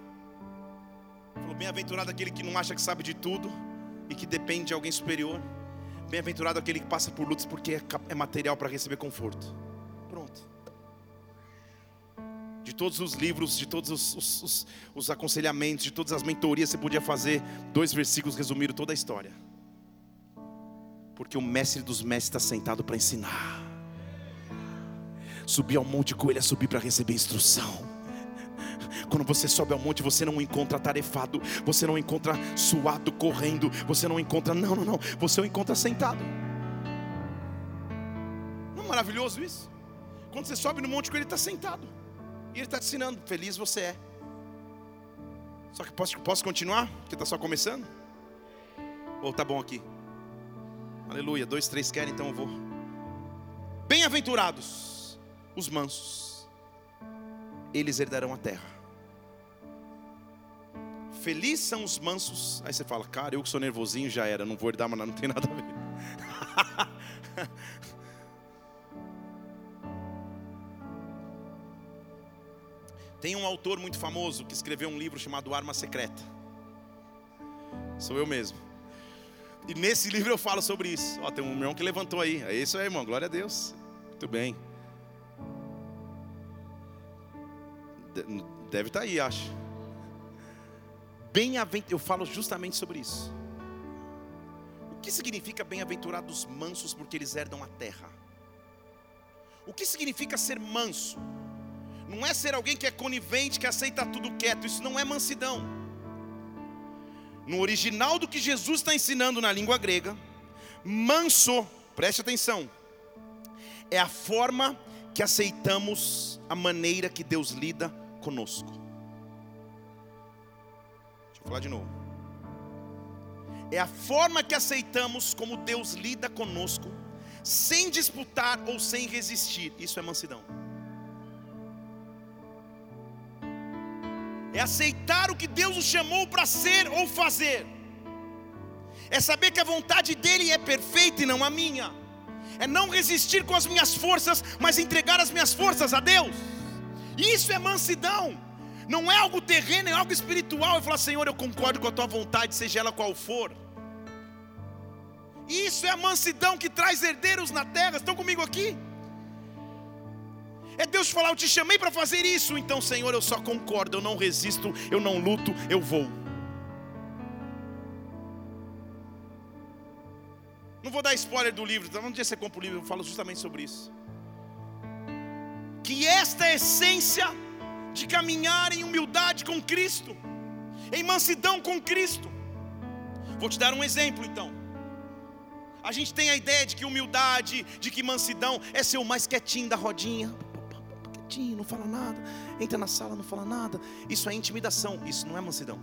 [1.33, 3.51] Falou: Bem-aventurado aquele que não acha que sabe de tudo
[4.09, 5.41] e que depende de alguém superior.
[6.09, 9.55] Bem-aventurado aquele que passa por lutas porque é, é material para receber conforto.
[12.71, 16.69] De todos os livros, de todos os, os, os, os, aconselhamentos, de todas as mentorias,
[16.69, 19.33] você podia fazer dois versículos resumiram toda a história.
[21.13, 23.61] Porque o mestre dos mestres está sentado para ensinar.
[25.45, 27.89] Subir ao monte com ele é subir para receber instrução.
[29.09, 34.07] Quando você sobe ao monte, você não encontra tarefado, você não encontra suado, correndo, você
[34.07, 36.23] não encontra, não, não, não, você o encontra sentado.
[38.77, 39.69] Não é maravilhoso isso?
[40.31, 41.90] Quando você sobe no monte com ele, está sentado.
[42.53, 43.95] E ele está te ensinando, feliz você é.
[45.73, 46.87] Só que posso, posso continuar?
[47.01, 47.85] Porque está só começando?
[49.21, 49.81] Ou tá bom aqui?
[51.09, 51.45] Aleluia.
[51.45, 52.47] Dois, três querem, então eu vou.
[53.87, 55.19] Bem-aventurados
[55.55, 56.47] os mansos,
[57.73, 58.63] eles herdarão a terra.
[61.21, 62.63] Felizes são os mansos.
[62.65, 65.11] Aí você fala, cara, eu que sou nervosinho já era, não vou herdar, mas não
[65.11, 65.53] tem nada a
[73.21, 76.23] Tem um autor muito famoso que escreveu um livro chamado Arma Secreta.
[77.99, 78.57] Sou eu mesmo.
[79.67, 81.21] E nesse livro eu falo sobre isso.
[81.21, 82.41] Ó, tem um irmão que levantou aí.
[82.41, 83.05] É isso aí, irmão.
[83.05, 83.75] Glória a Deus.
[84.09, 84.55] Muito bem.
[88.71, 89.51] Deve estar tá aí, acho.
[91.31, 93.31] Bem-aventurado, eu falo justamente sobre isso.
[94.91, 98.09] O que significa bem-aventurados mansos porque eles herdam a terra?
[99.67, 101.17] O que significa ser manso?
[102.11, 104.67] Não é ser alguém que é conivente, que aceita tudo quieto.
[104.67, 105.63] Isso não é mansidão.
[107.47, 110.15] No original do que Jesus está ensinando na língua grega,
[110.83, 112.69] manso, preste atenção,
[113.89, 114.77] é a forma
[115.13, 117.89] que aceitamos a maneira que Deus lida
[118.21, 118.69] conosco.
[121.29, 121.89] Deixa eu falar de novo.
[123.71, 126.91] É a forma que aceitamos como Deus lida conosco,
[127.41, 129.71] sem disputar ou sem resistir.
[129.79, 130.43] Isso é mansidão.
[134.53, 137.65] É aceitar o que Deus nos chamou para ser ou fazer,
[139.09, 141.91] é saber que a vontade dEle é perfeita e não a minha,
[142.59, 146.35] é não resistir com as minhas forças, mas entregar as minhas forças a Deus.
[147.17, 148.37] Isso é mansidão,
[148.87, 150.75] não é algo terreno, é algo espiritual.
[150.75, 153.51] Eu falar, Senhor, eu concordo com a tua vontade, seja ela qual for.
[155.47, 157.97] Isso é a mansidão que traz herdeiros na terra.
[157.97, 158.77] Estão comigo aqui?
[160.81, 162.57] É Deus falar: Eu te chamei para fazer isso.
[162.61, 166.07] Então, Senhor, eu só concordo, eu não resisto, eu não luto, eu vou.
[170.83, 173.03] Não vou dar spoiler do livro, então um dia você compra o livro, eu falo
[173.03, 173.91] justamente sobre isso.
[175.83, 177.27] Que esta é a essência
[177.93, 180.17] de caminhar em humildade com Cristo,
[180.91, 182.27] em mansidão com Cristo.
[183.37, 184.49] Vou te dar um exemplo então.
[185.83, 189.27] A gente tem a ideia de que humildade, de que mansidão é ser o mais
[189.27, 190.31] quietinho da rodinha
[191.31, 192.21] quietinho, não fala nada,
[192.59, 193.79] entra na sala, não fala nada.
[194.09, 195.79] Isso é intimidação, isso não é mansidão.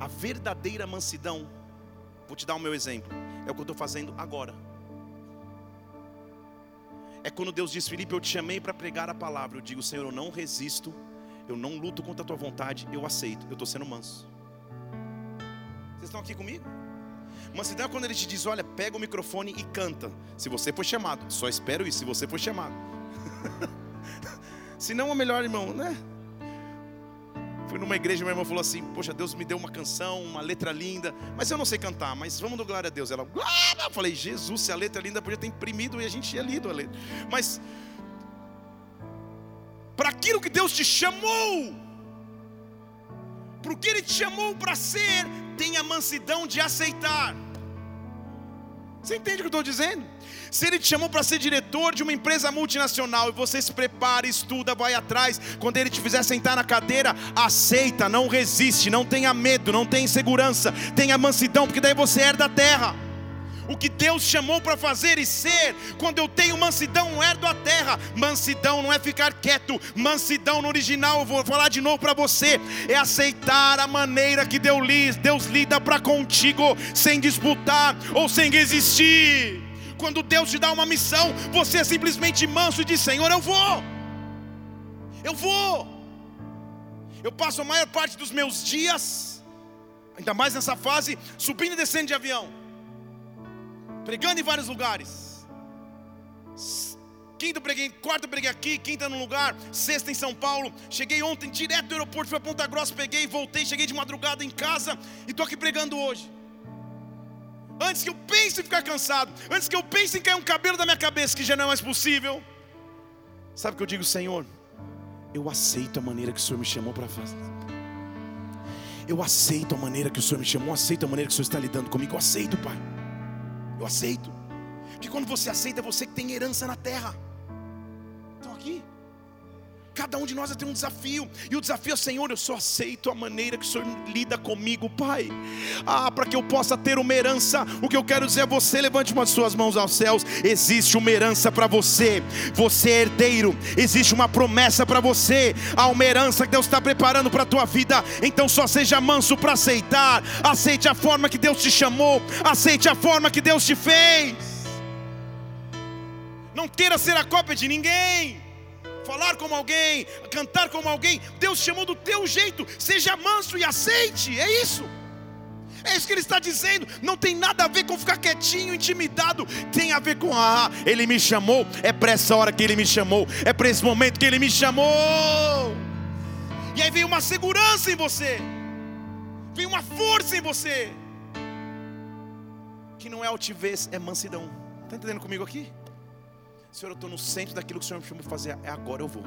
[0.00, 1.46] A verdadeira mansidão,
[2.26, 3.12] vou te dar o meu exemplo,
[3.46, 4.54] é o que eu estou fazendo agora.
[7.22, 9.58] É quando Deus diz, Felipe, eu te chamei para pregar a palavra.
[9.58, 10.94] Eu digo, Senhor, eu não resisto,
[11.48, 14.26] eu não luto contra a tua vontade, eu aceito, eu estou sendo manso.
[15.96, 16.64] Vocês estão aqui comigo?
[17.54, 20.12] Mansidão é quando ele te diz: Olha, pega o microfone e canta.
[20.36, 22.97] Se você for chamado, só espero isso, se você for chamado.
[24.78, 25.96] Se não, é melhor, irmão, né?
[27.68, 30.72] Fui numa igreja, minha irmã falou assim: Poxa, Deus me deu uma canção, uma letra
[30.72, 33.10] linda, mas eu não sei cantar, mas vamos do glória a Deus.
[33.10, 33.82] Ela, glória!
[33.84, 36.42] Eu falei: Jesus, se a letra é linda, podia ter imprimido e a gente tinha
[36.42, 36.98] lido a letra.
[37.30, 37.60] Mas,
[39.96, 41.74] para aquilo que Deus te chamou,
[43.62, 45.26] para o que Ele te chamou para ser,
[45.58, 47.34] tenha mansidão de aceitar.
[49.02, 50.04] Você entende o que eu estou dizendo?
[50.50, 54.26] Se ele te chamou para ser diretor de uma empresa multinacional e você se prepara,
[54.26, 59.32] estuda, vai atrás, quando ele te fizer sentar na cadeira, aceita, não resiste, não tenha
[59.32, 63.07] medo, não tenha insegurança, tenha mansidão, porque daí você herda a terra.
[63.68, 67.98] O que Deus chamou para fazer e ser, quando eu tenho mansidão, herdo a terra.
[68.16, 72.58] Mansidão não é ficar quieto, mansidão no original, eu vou falar de novo para você,
[72.88, 79.62] é aceitar a maneira que Deus, Deus lida para contigo, sem disputar ou sem resistir.
[79.98, 83.82] Quando Deus te dá uma missão, você é simplesmente manso e diz: Senhor, eu vou.
[85.22, 85.98] Eu vou.
[87.22, 89.42] Eu passo a maior parte dos meus dias,
[90.16, 92.48] ainda mais nessa fase, subindo e descendo de avião,
[94.08, 95.46] pregando em vários lugares.
[97.38, 100.72] Quinto preguei, quarto preguei aqui, quinta no lugar, sexta em São Paulo.
[100.88, 104.48] Cheguei ontem direto do aeroporto, fui a Ponta Grossa, peguei, voltei, cheguei de madrugada em
[104.48, 106.30] casa e estou aqui pregando hoje
[107.80, 110.76] antes que eu pense em ficar cansado, antes que eu pense em cair um cabelo
[110.76, 112.42] da minha cabeça, que já não é mais possível.
[113.54, 114.44] Sabe o que eu digo, Senhor?
[115.32, 117.36] Eu aceito a maneira que o Senhor me chamou para fazer.
[119.06, 121.48] Eu aceito a maneira que o Senhor me chamou, aceito a maneira que o Senhor
[121.50, 122.14] está lidando comigo.
[122.14, 122.76] Eu aceito, Pai.
[123.78, 124.30] Eu aceito.
[124.92, 127.14] Porque quando você aceita, é você que tem herança na terra.
[128.38, 128.82] Estão aqui?
[129.98, 133.10] Cada um de nós tem um desafio, e o desafio é: Senhor, eu só aceito
[133.10, 133.84] a maneira que o Senhor
[134.14, 135.28] lida comigo, Pai.
[135.84, 138.80] Ah, para que eu possa ter uma herança, o que eu quero dizer é: você
[138.80, 140.24] levante uma de suas mãos aos céus.
[140.44, 142.22] Existe uma herança para você,
[142.54, 147.28] você é herdeiro, existe uma promessa para você, há uma herança que Deus está preparando
[147.28, 148.04] para a tua vida.
[148.22, 152.94] Então só seja manso para aceitar, aceite a forma que Deus te chamou, aceite a
[152.94, 154.36] forma que Deus te fez.
[156.54, 158.47] Não queira ser a cópia de ninguém
[159.08, 161.18] falar como alguém, cantar como alguém.
[161.38, 162.66] Deus chamou do teu jeito.
[162.78, 164.38] Seja manso e aceite.
[164.38, 164.84] É isso.
[165.82, 166.86] É isso que ele está dizendo.
[167.00, 169.46] Não tem nada a ver com ficar quietinho, intimidado.
[169.72, 171.66] Tem a ver com ah, ele me chamou.
[171.82, 173.26] É para essa hora que ele me chamou.
[173.46, 175.74] É para esse momento que ele me chamou.
[176.76, 178.38] E aí vem uma segurança em você.
[179.54, 180.92] Vem uma força em você.
[182.98, 184.50] Que não é altivez, é mansidão.
[184.84, 185.72] Está entendendo comigo aqui?
[186.70, 189.02] Senhor, eu estou no centro daquilo que o Senhor me chamou para fazer, é agora
[189.02, 189.24] eu vou.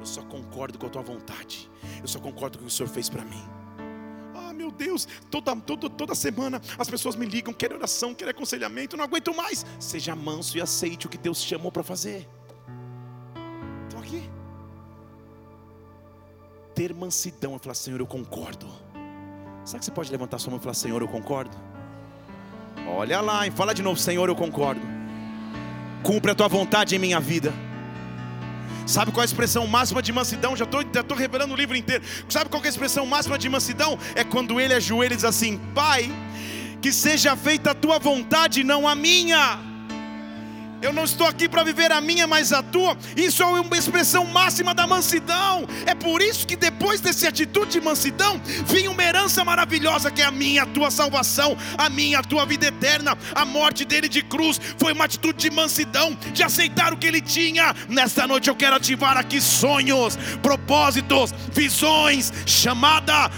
[0.00, 2.88] Eu só concordo com a tua vontade, eu só concordo com o que o Senhor
[2.88, 3.42] fez para mim.
[4.34, 8.96] Ah, meu Deus, toda, toda, toda semana as pessoas me ligam, querem oração, querem aconselhamento,
[8.96, 9.64] não aguento mais.
[9.78, 12.28] Seja manso e aceite o que Deus chamou para fazer.
[13.84, 14.28] Estou aqui.
[16.74, 18.66] Ter mansidão e falar, Senhor, eu concordo.
[19.64, 21.56] Sabe que você pode levantar sua mão e falar, Senhor, eu concordo?
[22.88, 24.93] Olha lá, e fala de novo, Senhor, eu concordo
[26.04, 27.52] cumpre a tua vontade em minha vida.
[28.86, 30.54] Sabe qual é a expressão máxima de mansidão?
[30.54, 32.04] Já estou já tô revelando o livro inteiro.
[32.28, 33.98] Sabe qual é a expressão máxima de mansidão?
[34.14, 36.12] É quando ele ajoelha e diz assim: Pai,
[36.82, 39.73] que seja feita a tua vontade, não a minha.
[40.84, 42.94] Eu não estou aqui para viver a minha, mas a tua.
[43.16, 45.66] Isso é uma expressão máxima da mansidão.
[45.86, 50.26] É por isso que depois dessa atitude de mansidão, vinha uma herança maravilhosa que é
[50.26, 53.16] a minha, a tua salvação, a minha, a tua vida eterna.
[53.34, 57.22] A morte dele de cruz foi uma atitude de mansidão, de aceitar o que ele
[57.22, 57.74] tinha.
[57.88, 63.30] Nesta noite eu quero ativar aqui sonhos, propósitos, visões, chamada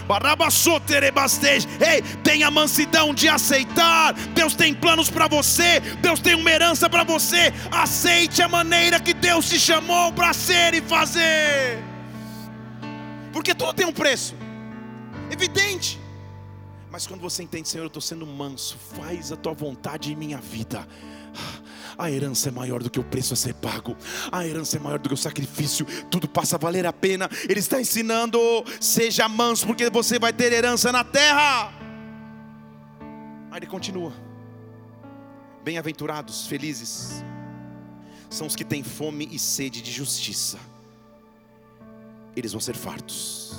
[1.80, 4.14] Ei, tenha mansidão de aceitar.
[4.34, 8.98] Deus tem planos para você, Deus tem uma herança para você você aceite a maneira
[8.98, 11.82] que Deus te chamou para ser e fazer.
[13.32, 14.34] Porque tudo tem um preço,
[15.30, 16.00] evidente.
[16.90, 20.38] Mas quando você entende, Senhor, eu estou sendo manso, faz a tua vontade em minha
[20.38, 20.86] vida.
[21.98, 23.96] A herança é maior do que o preço a ser pago.
[24.32, 25.86] A herança é maior do que o sacrifício.
[26.10, 27.28] Tudo passa a valer a pena.
[27.48, 28.38] Ele está ensinando:
[28.80, 31.72] seja manso, porque você vai ter herança na terra.
[33.50, 34.12] Aí ele continua:
[35.66, 37.24] Bem-aventurados, felizes,
[38.30, 40.60] são os que têm fome e sede de justiça.
[42.36, 43.52] Eles vão ser fartos.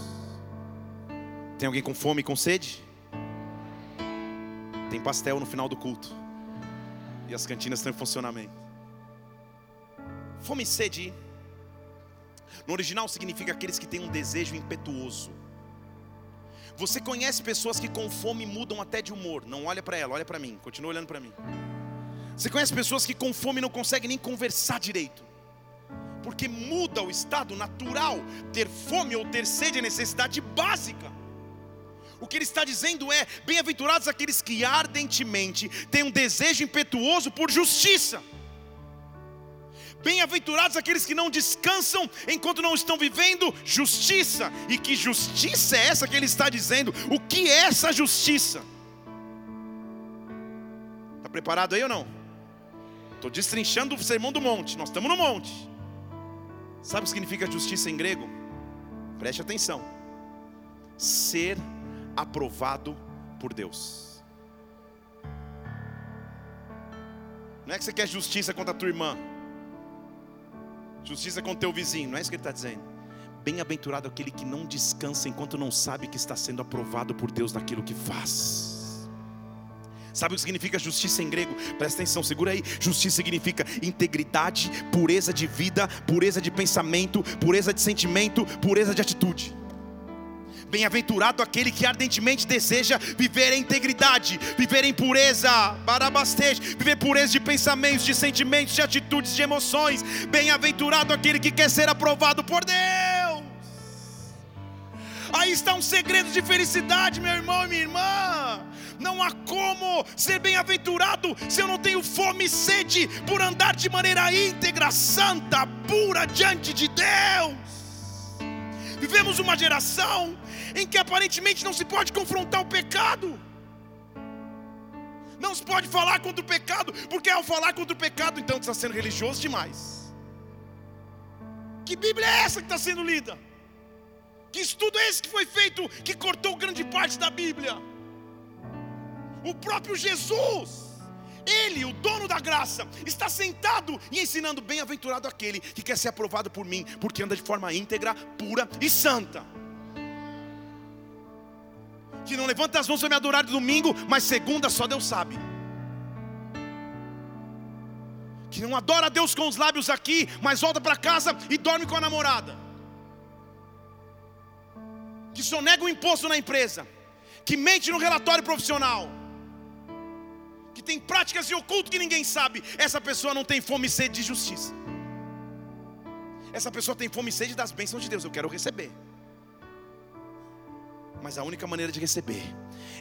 [1.60, 2.82] Tem alguém com fome e com sede?
[4.90, 6.16] Tem pastel no final do culto.
[7.28, 8.58] E as cantinas estão em funcionamento.
[10.40, 11.14] Fome e sede.
[12.66, 15.30] No original significa aqueles que têm um desejo impetuoso.
[16.78, 19.46] Você conhece pessoas que com fome mudam até de humor.
[19.46, 20.58] Não olha para ela, olha para mim.
[20.64, 21.34] Continua olhando para mim.
[22.38, 25.26] Você conhece pessoas que com fome não conseguem nem conversar direito.
[26.22, 28.20] Porque muda o estado natural.
[28.54, 31.12] Ter fome ou ter sede é necessidade básica.
[32.20, 37.50] O que ele está dizendo é: bem-aventurados aqueles que ardentemente têm um desejo impetuoso por
[37.50, 38.22] justiça.
[40.04, 44.52] Bem-aventurados aqueles que não descansam enquanto não estão vivendo justiça.
[44.70, 46.94] E que justiça é essa que ele está dizendo?
[47.10, 48.62] O que é essa justiça?
[51.18, 52.17] Está preparado aí ou não?
[53.18, 54.78] Estou destrinchando o sermão do monte.
[54.78, 55.52] Nós estamos no monte.
[56.84, 58.30] Sabe o que significa justiça em grego?
[59.18, 59.82] Preste atenção.
[60.98, 61.58] Ser
[62.16, 62.96] aprovado
[63.40, 64.24] por Deus.
[67.66, 69.18] Não é que você quer justiça contra a tua irmã,
[71.04, 72.82] justiça contra o teu vizinho, não é isso que ele está dizendo.
[73.44, 77.84] Bem-aventurado aquele que não descansa enquanto não sabe que está sendo aprovado por Deus naquilo
[77.84, 78.77] que faz.
[80.18, 81.54] Sabe o que significa justiça em grego?
[81.78, 82.64] Presta atenção, segura aí.
[82.80, 89.56] Justiça significa integridade, pureza de vida, pureza de pensamento, pureza de sentimento, pureza de atitude.
[90.72, 95.52] Bem-aventurado aquele que ardentemente deseja viver em integridade, viver em pureza,
[95.86, 100.02] barabastej, viver pureza de pensamentos, de sentimentos, de atitudes, de emoções.
[100.30, 103.44] Bem-aventurado aquele que quer ser aprovado por Deus.
[105.32, 108.68] Aí está um segredo de felicidade, meu irmão e minha irmã.
[109.00, 113.90] Não há como ser bem-aventurado se eu não tenho fome e sede por andar de
[113.90, 117.56] maneira íntegra, santa, pura diante de Deus.
[119.00, 120.38] Vivemos uma geração
[120.76, 123.40] em que aparentemente não se pode confrontar o pecado.
[125.40, 128.74] Não se pode falar contra o pecado, porque ao falar contra o pecado, então está
[128.74, 130.12] sendo religioso demais.
[131.86, 133.38] Que Bíblia é essa que está sendo lida?
[134.52, 137.76] Que estudo é esse que foi feito que cortou grande parte da Bíblia?
[139.44, 141.00] O próprio Jesus,
[141.46, 146.50] Ele, o dono da graça, está sentado e ensinando: bem-aventurado aquele que quer ser aprovado
[146.50, 149.58] por mim, porque anda de forma íntegra, pura e santa
[152.28, 155.36] que não levanta as mãos para me adorar de domingo, mas segunda só Deus sabe.
[158.52, 161.96] Que não adora Deus com os lábios aqui, mas volta para casa e dorme com
[161.96, 162.58] a namorada.
[165.34, 166.88] Que só nega o imposto na empresa,
[167.46, 169.10] que mente no relatório profissional,
[170.78, 172.64] que tem práticas de oculto que ninguém sabe.
[172.78, 174.72] Essa pessoa não tem fome e sede de justiça.
[176.54, 178.24] Essa pessoa tem fome e sede das bênçãos de Deus.
[178.24, 178.92] Eu quero receber.
[181.22, 182.44] Mas a única maneira de receber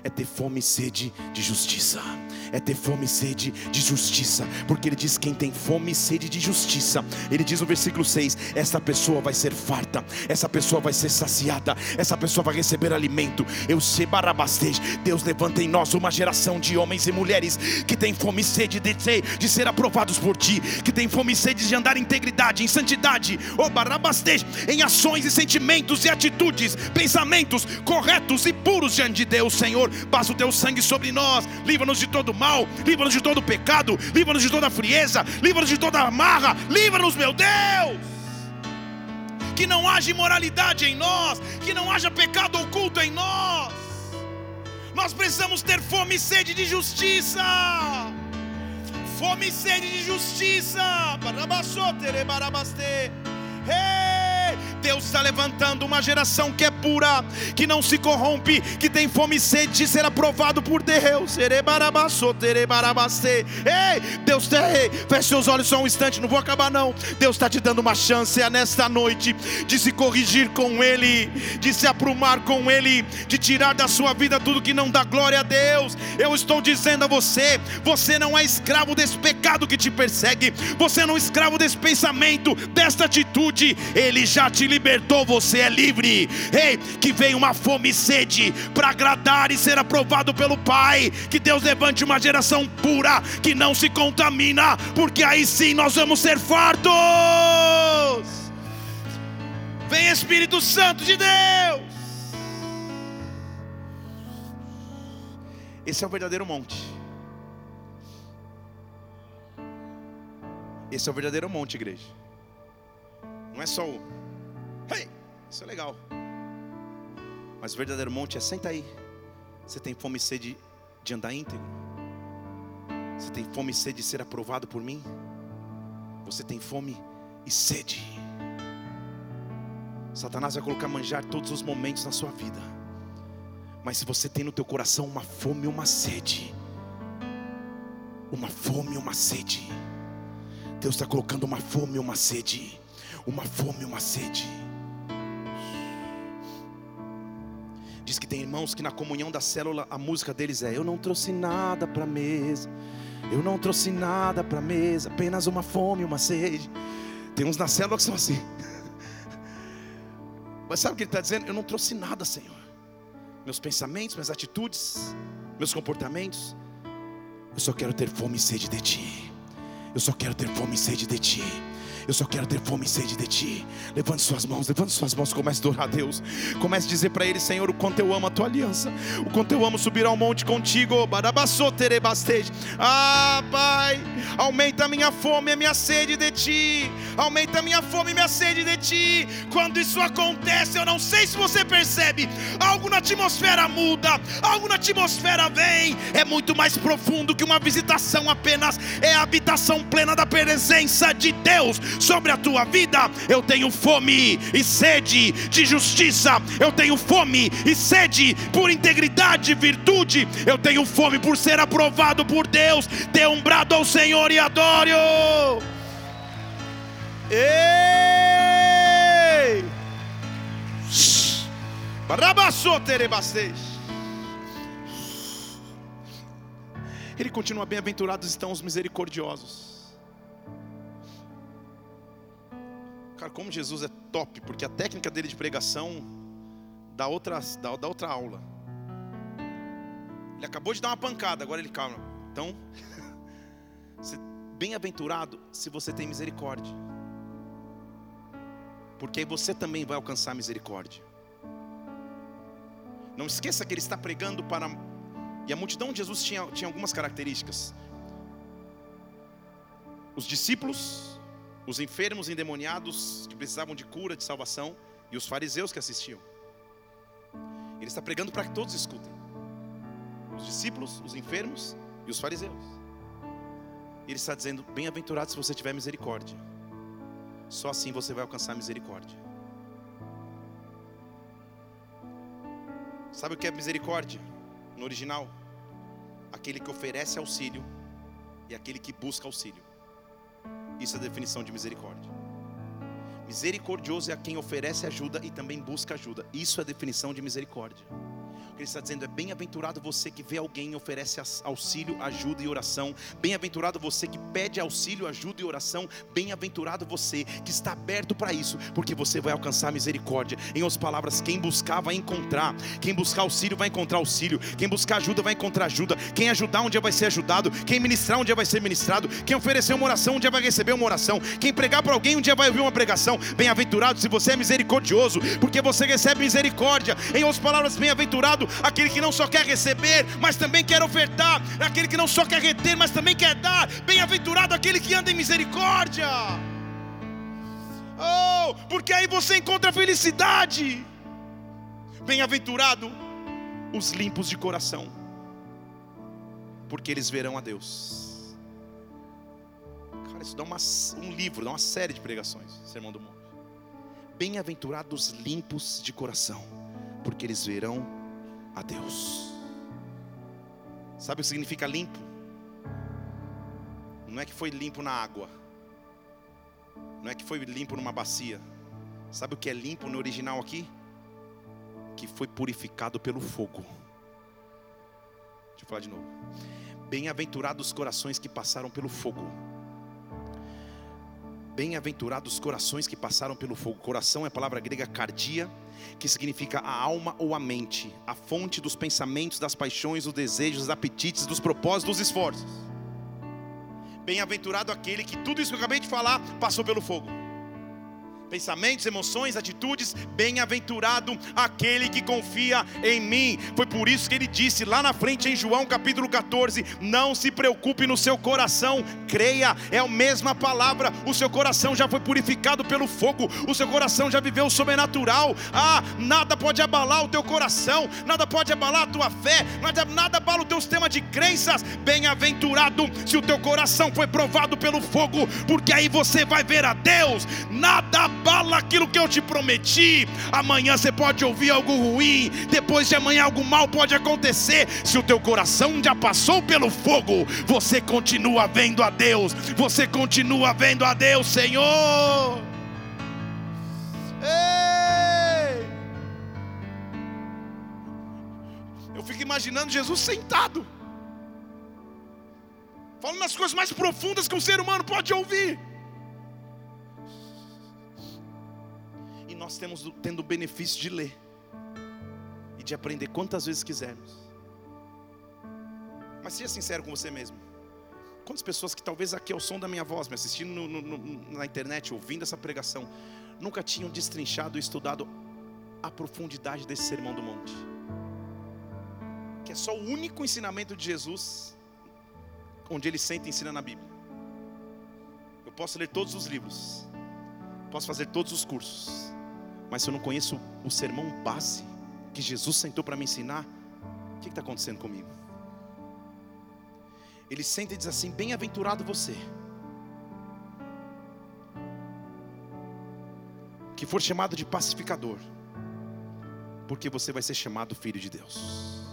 [0.02, 2.00] é ter fome e sede de justiça.
[2.52, 4.46] É ter fome e sede de justiça.
[4.66, 8.36] Porque ele diz: quem tem fome e sede de justiça, ele diz no versículo 6:
[8.54, 13.44] essa pessoa vai ser farta, essa pessoa vai ser saciada, essa pessoa vai receber alimento.
[13.68, 14.74] Eu sei barabastej.
[15.04, 17.56] Deus levanta em nós uma geração de homens e mulheres
[17.86, 21.32] que tem fome e sede de ser, de ser aprovados por ti, que tem fome
[21.32, 23.66] e sede de andar em integridade, em santidade, oh
[24.70, 28.05] em ações e sentimentos e atitudes, pensamentos corretos
[28.46, 29.90] e puros diante de Deus, Senhor.
[30.10, 34.42] Passa o teu sangue sobre nós, livra-nos de todo mal, livra-nos de todo pecado, livra-nos
[34.42, 37.98] de toda frieza, livra-nos de toda amarra, livra-nos, meu Deus.
[39.54, 43.72] Que não haja imoralidade em nós, que não haja pecado oculto em nós.
[44.94, 47.42] Nós precisamos ter fome e sede de justiça.
[49.18, 50.82] Fome e sede de justiça.
[53.68, 54.05] Hey!
[54.86, 57.24] Deus está levantando uma geração que é pura,
[57.56, 61.36] que não se corrompe, que tem fome e sede de ser aprovado por Deus.
[61.36, 61.48] Ei,
[64.24, 66.94] Deus tem, feche seus olhos só um instante, não vou acabar não.
[67.18, 69.32] Deus está te dando uma chance é nesta noite
[69.66, 71.26] de se corrigir com Ele,
[71.58, 75.40] de se aprumar com Ele, de tirar da sua vida tudo que não dá glória
[75.40, 75.98] a Deus.
[76.16, 81.04] Eu estou dizendo a você, você não é escravo desse pecado que te persegue, você
[81.04, 86.28] não é escravo desse pensamento, desta atitude, Ele já te libertou, você é livre.
[86.52, 91.10] Ei, que venha uma fome e sede para agradar e ser aprovado pelo Pai.
[91.30, 96.20] Que Deus levante uma geração pura que não se contamina, porque aí sim nós vamos
[96.20, 96.92] ser fartos.
[99.88, 101.80] Vem Espírito Santo de Deus.
[105.86, 106.76] Esse é o verdadeiro monte.
[110.90, 112.06] Esse é o verdadeiro monte, igreja.
[113.54, 114.15] Não é só o.
[114.90, 115.08] Hey,
[115.50, 115.96] isso é legal.
[117.60, 118.84] Mas o verdadeiro monte é senta aí.
[119.66, 120.56] Você tem fome e sede
[121.02, 121.64] de andar íntegro?
[123.18, 125.02] Você tem fome e sede de ser aprovado por mim?
[126.24, 126.96] Você tem fome
[127.44, 128.04] e sede.
[130.14, 132.60] Satanás vai colocar manjar todos os momentos na sua vida.
[133.84, 136.54] Mas se você tem no teu coração uma fome e uma sede,
[138.32, 139.68] uma fome e uma sede,
[140.80, 142.80] Deus está colocando uma fome e uma sede,
[143.26, 144.65] uma fome e uma sede.
[148.06, 150.96] Diz que tem irmãos que na comunhão da célula a música deles é: Eu não
[150.96, 152.70] trouxe nada para mesa,
[153.32, 156.70] eu não trouxe nada para mesa, apenas uma fome, uma sede.
[157.34, 158.40] Tem uns na célula que são assim.
[160.70, 161.48] Mas sabe o que ele está dizendo?
[161.48, 162.54] Eu não trouxe nada, Senhor.
[163.44, 165.12] Meus pensamentos, minhas atitudes,
[165.58, 166.56] meus comportamentos.
[167.54, 169.32] Eu só quero ter fome e sede de Ti.
[169.92, 171.42] Eu só quero ter fome e sede de Ti.
[172.06, 173.66] Eu só quero ter fome e sede de ti.
[173.94, 176.22] Levante suas mãos, levante suas mãos, comece a adorar a Deus.
[176.60, 179.52] Comece a dizer para Ele, Senhor, o quanto eu amo a tua aliança, o quanto
[179.52, 181.08] eu amo subir ao monte contigo.
[182.78, 184.00] Ah, Pai,
[184.38, 186.90] aumenta a minha fome e a minha sede de ti.
[187.16, 189.28] Aumenta a minha fome e minha sede de ti.
[189.50, 192.28] Quando isso acontece, eu não sei se você percebe,
[192.60, 195.96] algo na atmosfera muda, algo na atmosfera vem.
[196.14, 201.32] É muito mais profundo que uma visitação apenas, é a habitação plena da presença de
[201.32, 203.10] Deus sobre a tua vida.
[203.28, 209.54] Eu tenho fome e sede de justiça, eu tenho fome e sede por integridade e
[209.54, 212.86] virtude, eu tenho fome por ser aprovado por Deus.
[213.12, 215.62] Dê um brado ao Senhor e adore-o.
[217.30, 218.16] Ei!
[227.18, 229.65] Ele continua bem-aventurados estão os misericordiosos.
[233.16, 236.04] Cara, como Jesus é top, porque a técnica dele de pregação
[236.94, 238.42] dá outra, dá, dá outra aula.
[240.36, 241.96] Ele acabou de dar uma pancada, agora ele calma.
[242.30, 242.54] Então,
[244.58, 246.74] bem-aventurado se você tem misericórdia.
[248.98, 251.02] Porque aí você também vai alcançar misericórdia.
[253.16, 254.68] Não esqueça que ele está pregando para.
[255.46, 257.74] E a multidão de Jesus tinha, tinha algumas características.
[260.14, 261.15] Os discípulos
[261.66, 264.76] os enfermos endemoniados que precisavam de cura, de salvação,
[265.10, 266.18] e os fariseus que assistiam.
[267.76, 269.12] Ele está pregando para que todos escutem:
[270.36, 272.64] os discípulos, os enfermos e os fariseus.
[274.06, 276.36] Ele está dizendo: Bem-aventurado se você tiver misericórdia,
[277.48, 279.18] só assim você vai alcançar misericórdia.
[283.12, 284.20] Sabe o que é misericórdia
[284.76, 285.28] no original?
[286.32, 287.64] Aquele que oferece auxílio
[288.48, 289.65] e aquele que busca auxílio.
[290.80, 292.10] Isso é a definição de misericórdia.
[293.26, 296.24] Misericordioso é quem oferece ajuda e também busca ajuda.
[296.32, 297.84] Isso é a definição de misericórdia
[298.56, 302.48] que ele está dizendo é bem-aventurado você que vê alguém e oferece auxílio, ajuda e
[302.48, 302.94] oração.
[303.20, 305.86] Bem-aventurado você que pede auxílio, ajuda e oração.
[306.14, 310.38] Bem-aventurado você que está aberto para isso, porque você vai alcançar misericórdia.
[310.54, 312.54] Em outras palavras, quem buscar vai encontrar.
[312.80, 314.38] Quem buscar auxílio vai encontrar auxílio.
[314.56, 315.94] Quem buscar ajuda vai encontrar ajuda.
[316.14, 317.50] Quem ajudar um dia vai ser ajudado.
[317.50, 319.08] Quem ministrar um dia vai ser ministrado.
[319.26, 321.20] Quem oferecer uma oração um dia vai receber uma oração.
[321.38, 323.18] Quem pregar para alguém um dia vai ouvir uma pregação.
[323.36, 326.96] Bem-aventurado se você é misericordioso, porque você recebe misericórdia.
[327.14, 331.88] Em outras palavras, bem-aventurado aquele que não só quer receber, mas também quer ofertar, aquele
[331.88, 333.68] que não só quer reter, mas também quer dar.
[333.82, 336.08] Bem-aventurado aquele que anda em misericórdia.
[337.98, 340.84] Oh, porque aí você encontra felicidade.
[342.04, 342.92] Bem-aventurado
[343.72, 344.88] os limpos de coração,
[346.68, 348.36] porque eles verão a Deus.
[350.10, 350.56] Cara, isso dá uma,
[350.98, 353.16] um livro, dá uma série de pregações, Sermão do Monte.
[354.18, 356.42] Bem-aventurados limpos de coração,
[357.02, 357.86] porque eles verão
[358.56, 359.30] a Deus.
[360.98, 361.98] Sabe o que significa limpo?
[364.08, 365.28] Não é que foi limpo na água,
[367.02, 368.40] não é que foi limpo numa bacia.
[369.12, 370.68] Sabe o que é limpo no original aqui?
[371.96, 373.60] Que foi purificado pelo fogo.
[375.50, 376.04] Deixa eu falar de novo.
[376.88, 379.22] Bem-aventurados os corações que passaram pelo fogo.
[381.56, 383.78] Bem-aventurados os corações que passaram pelo fogo.
[383.78, 385.50] Coração é a palavra grega cardia,
[385.98, 390.58] que significa a alma ou a mente, a fonte dos pensamentos, das paixões, dos desejos,
[390.58, 392.44] dos apetites, dos propósitos, dos esforços.
[394.04, 397.08] Bem-aventurado aquele que tudo isso que eu acabei de falar passou pelo fogo
[398.26, 399.94] pensamentos, emoções, atitudes.
[400.14, 403.38] Bem-aventurado aquele que confia em mim.
[403.54, 407.30] Foi por isso que ele disse lá na frente em João capítulo 14: Não se
[407.30, 410.92] preocupe no seu coração, creia, é a mesma palavra.
[411.06, 415.34] O seu coração já foi purificado pelo fogo, o seu coração já viveu o sobrenatural.
[415.52, 420.18] Ah, nada pode abalar o teu coração, nada pode abalar a tua fé, nada, nada
[420.18, 421.62] abala o teu sistema de crenças.
[421.62, 426.74] Bem-aventurado se o teu coração foi provado pelo fogo, porque aí você vai ver a
[426.74, 427.26] Deus.
[427.50, 430.08] Nada abala aquilo que eu te prometi.
[430.32, 434.68] Amanhã você pode ouvir algo ruim, depois de amanhã algo mal pode acontecer.
[434.84, 440.52] Se o teu coração já passou pelo fogo, você continua vendo a Deus, você continua
[440.52, 442.42] vendo a Deus, Senhor.
[444.22, 445.66] Ei!
[448.94, 450.66] Eu fico imaginando Jesus sentado,
[453.00, 455.65] falando as coisas mais profundas que um ser humano pode ouvir.
[459.46, 461.16] Nós temos tendo o benefício de ler
[462.58, 464.12] e de aprender quantas vezes quisermos.
[466.20, 467.38] Mas seja sincero com você mesmo.
[468.24, 470.98] Quantas pessoas que talvez aqui ao som da minha voz, me assistindo no, no,
[471.30, 472.88] na internet, ouvindo essa pregação,
[473.40, 475.06] nunca tinham destrinchado e estudado
[475.80, 477.52] a profundidade desse sermão do monte?
[479.44, 481.56] Que é só o único ensinamento de Jesus
[482.68, 483.88] onde ele senta e ensina na Bíblia.
[485.46, 486.84] Eu posso ler todos os livros,
[487.70, 489.14] posso fazer todos os cursos,
[489.70, 491.64] mas se eu não conheço o sermão base
[492.14, 493.44] que Jesus sentou para me ensinar,
[494.16, 495.08] o que está acontecendo comigo?
[497.30, 499.16] Ele senta e diz assim: Bem-aventurado você,
[503.76, 505.18] que for chamado de pacificador,
[506.66, 508.86] porque você vai ser chamado filho de Deus.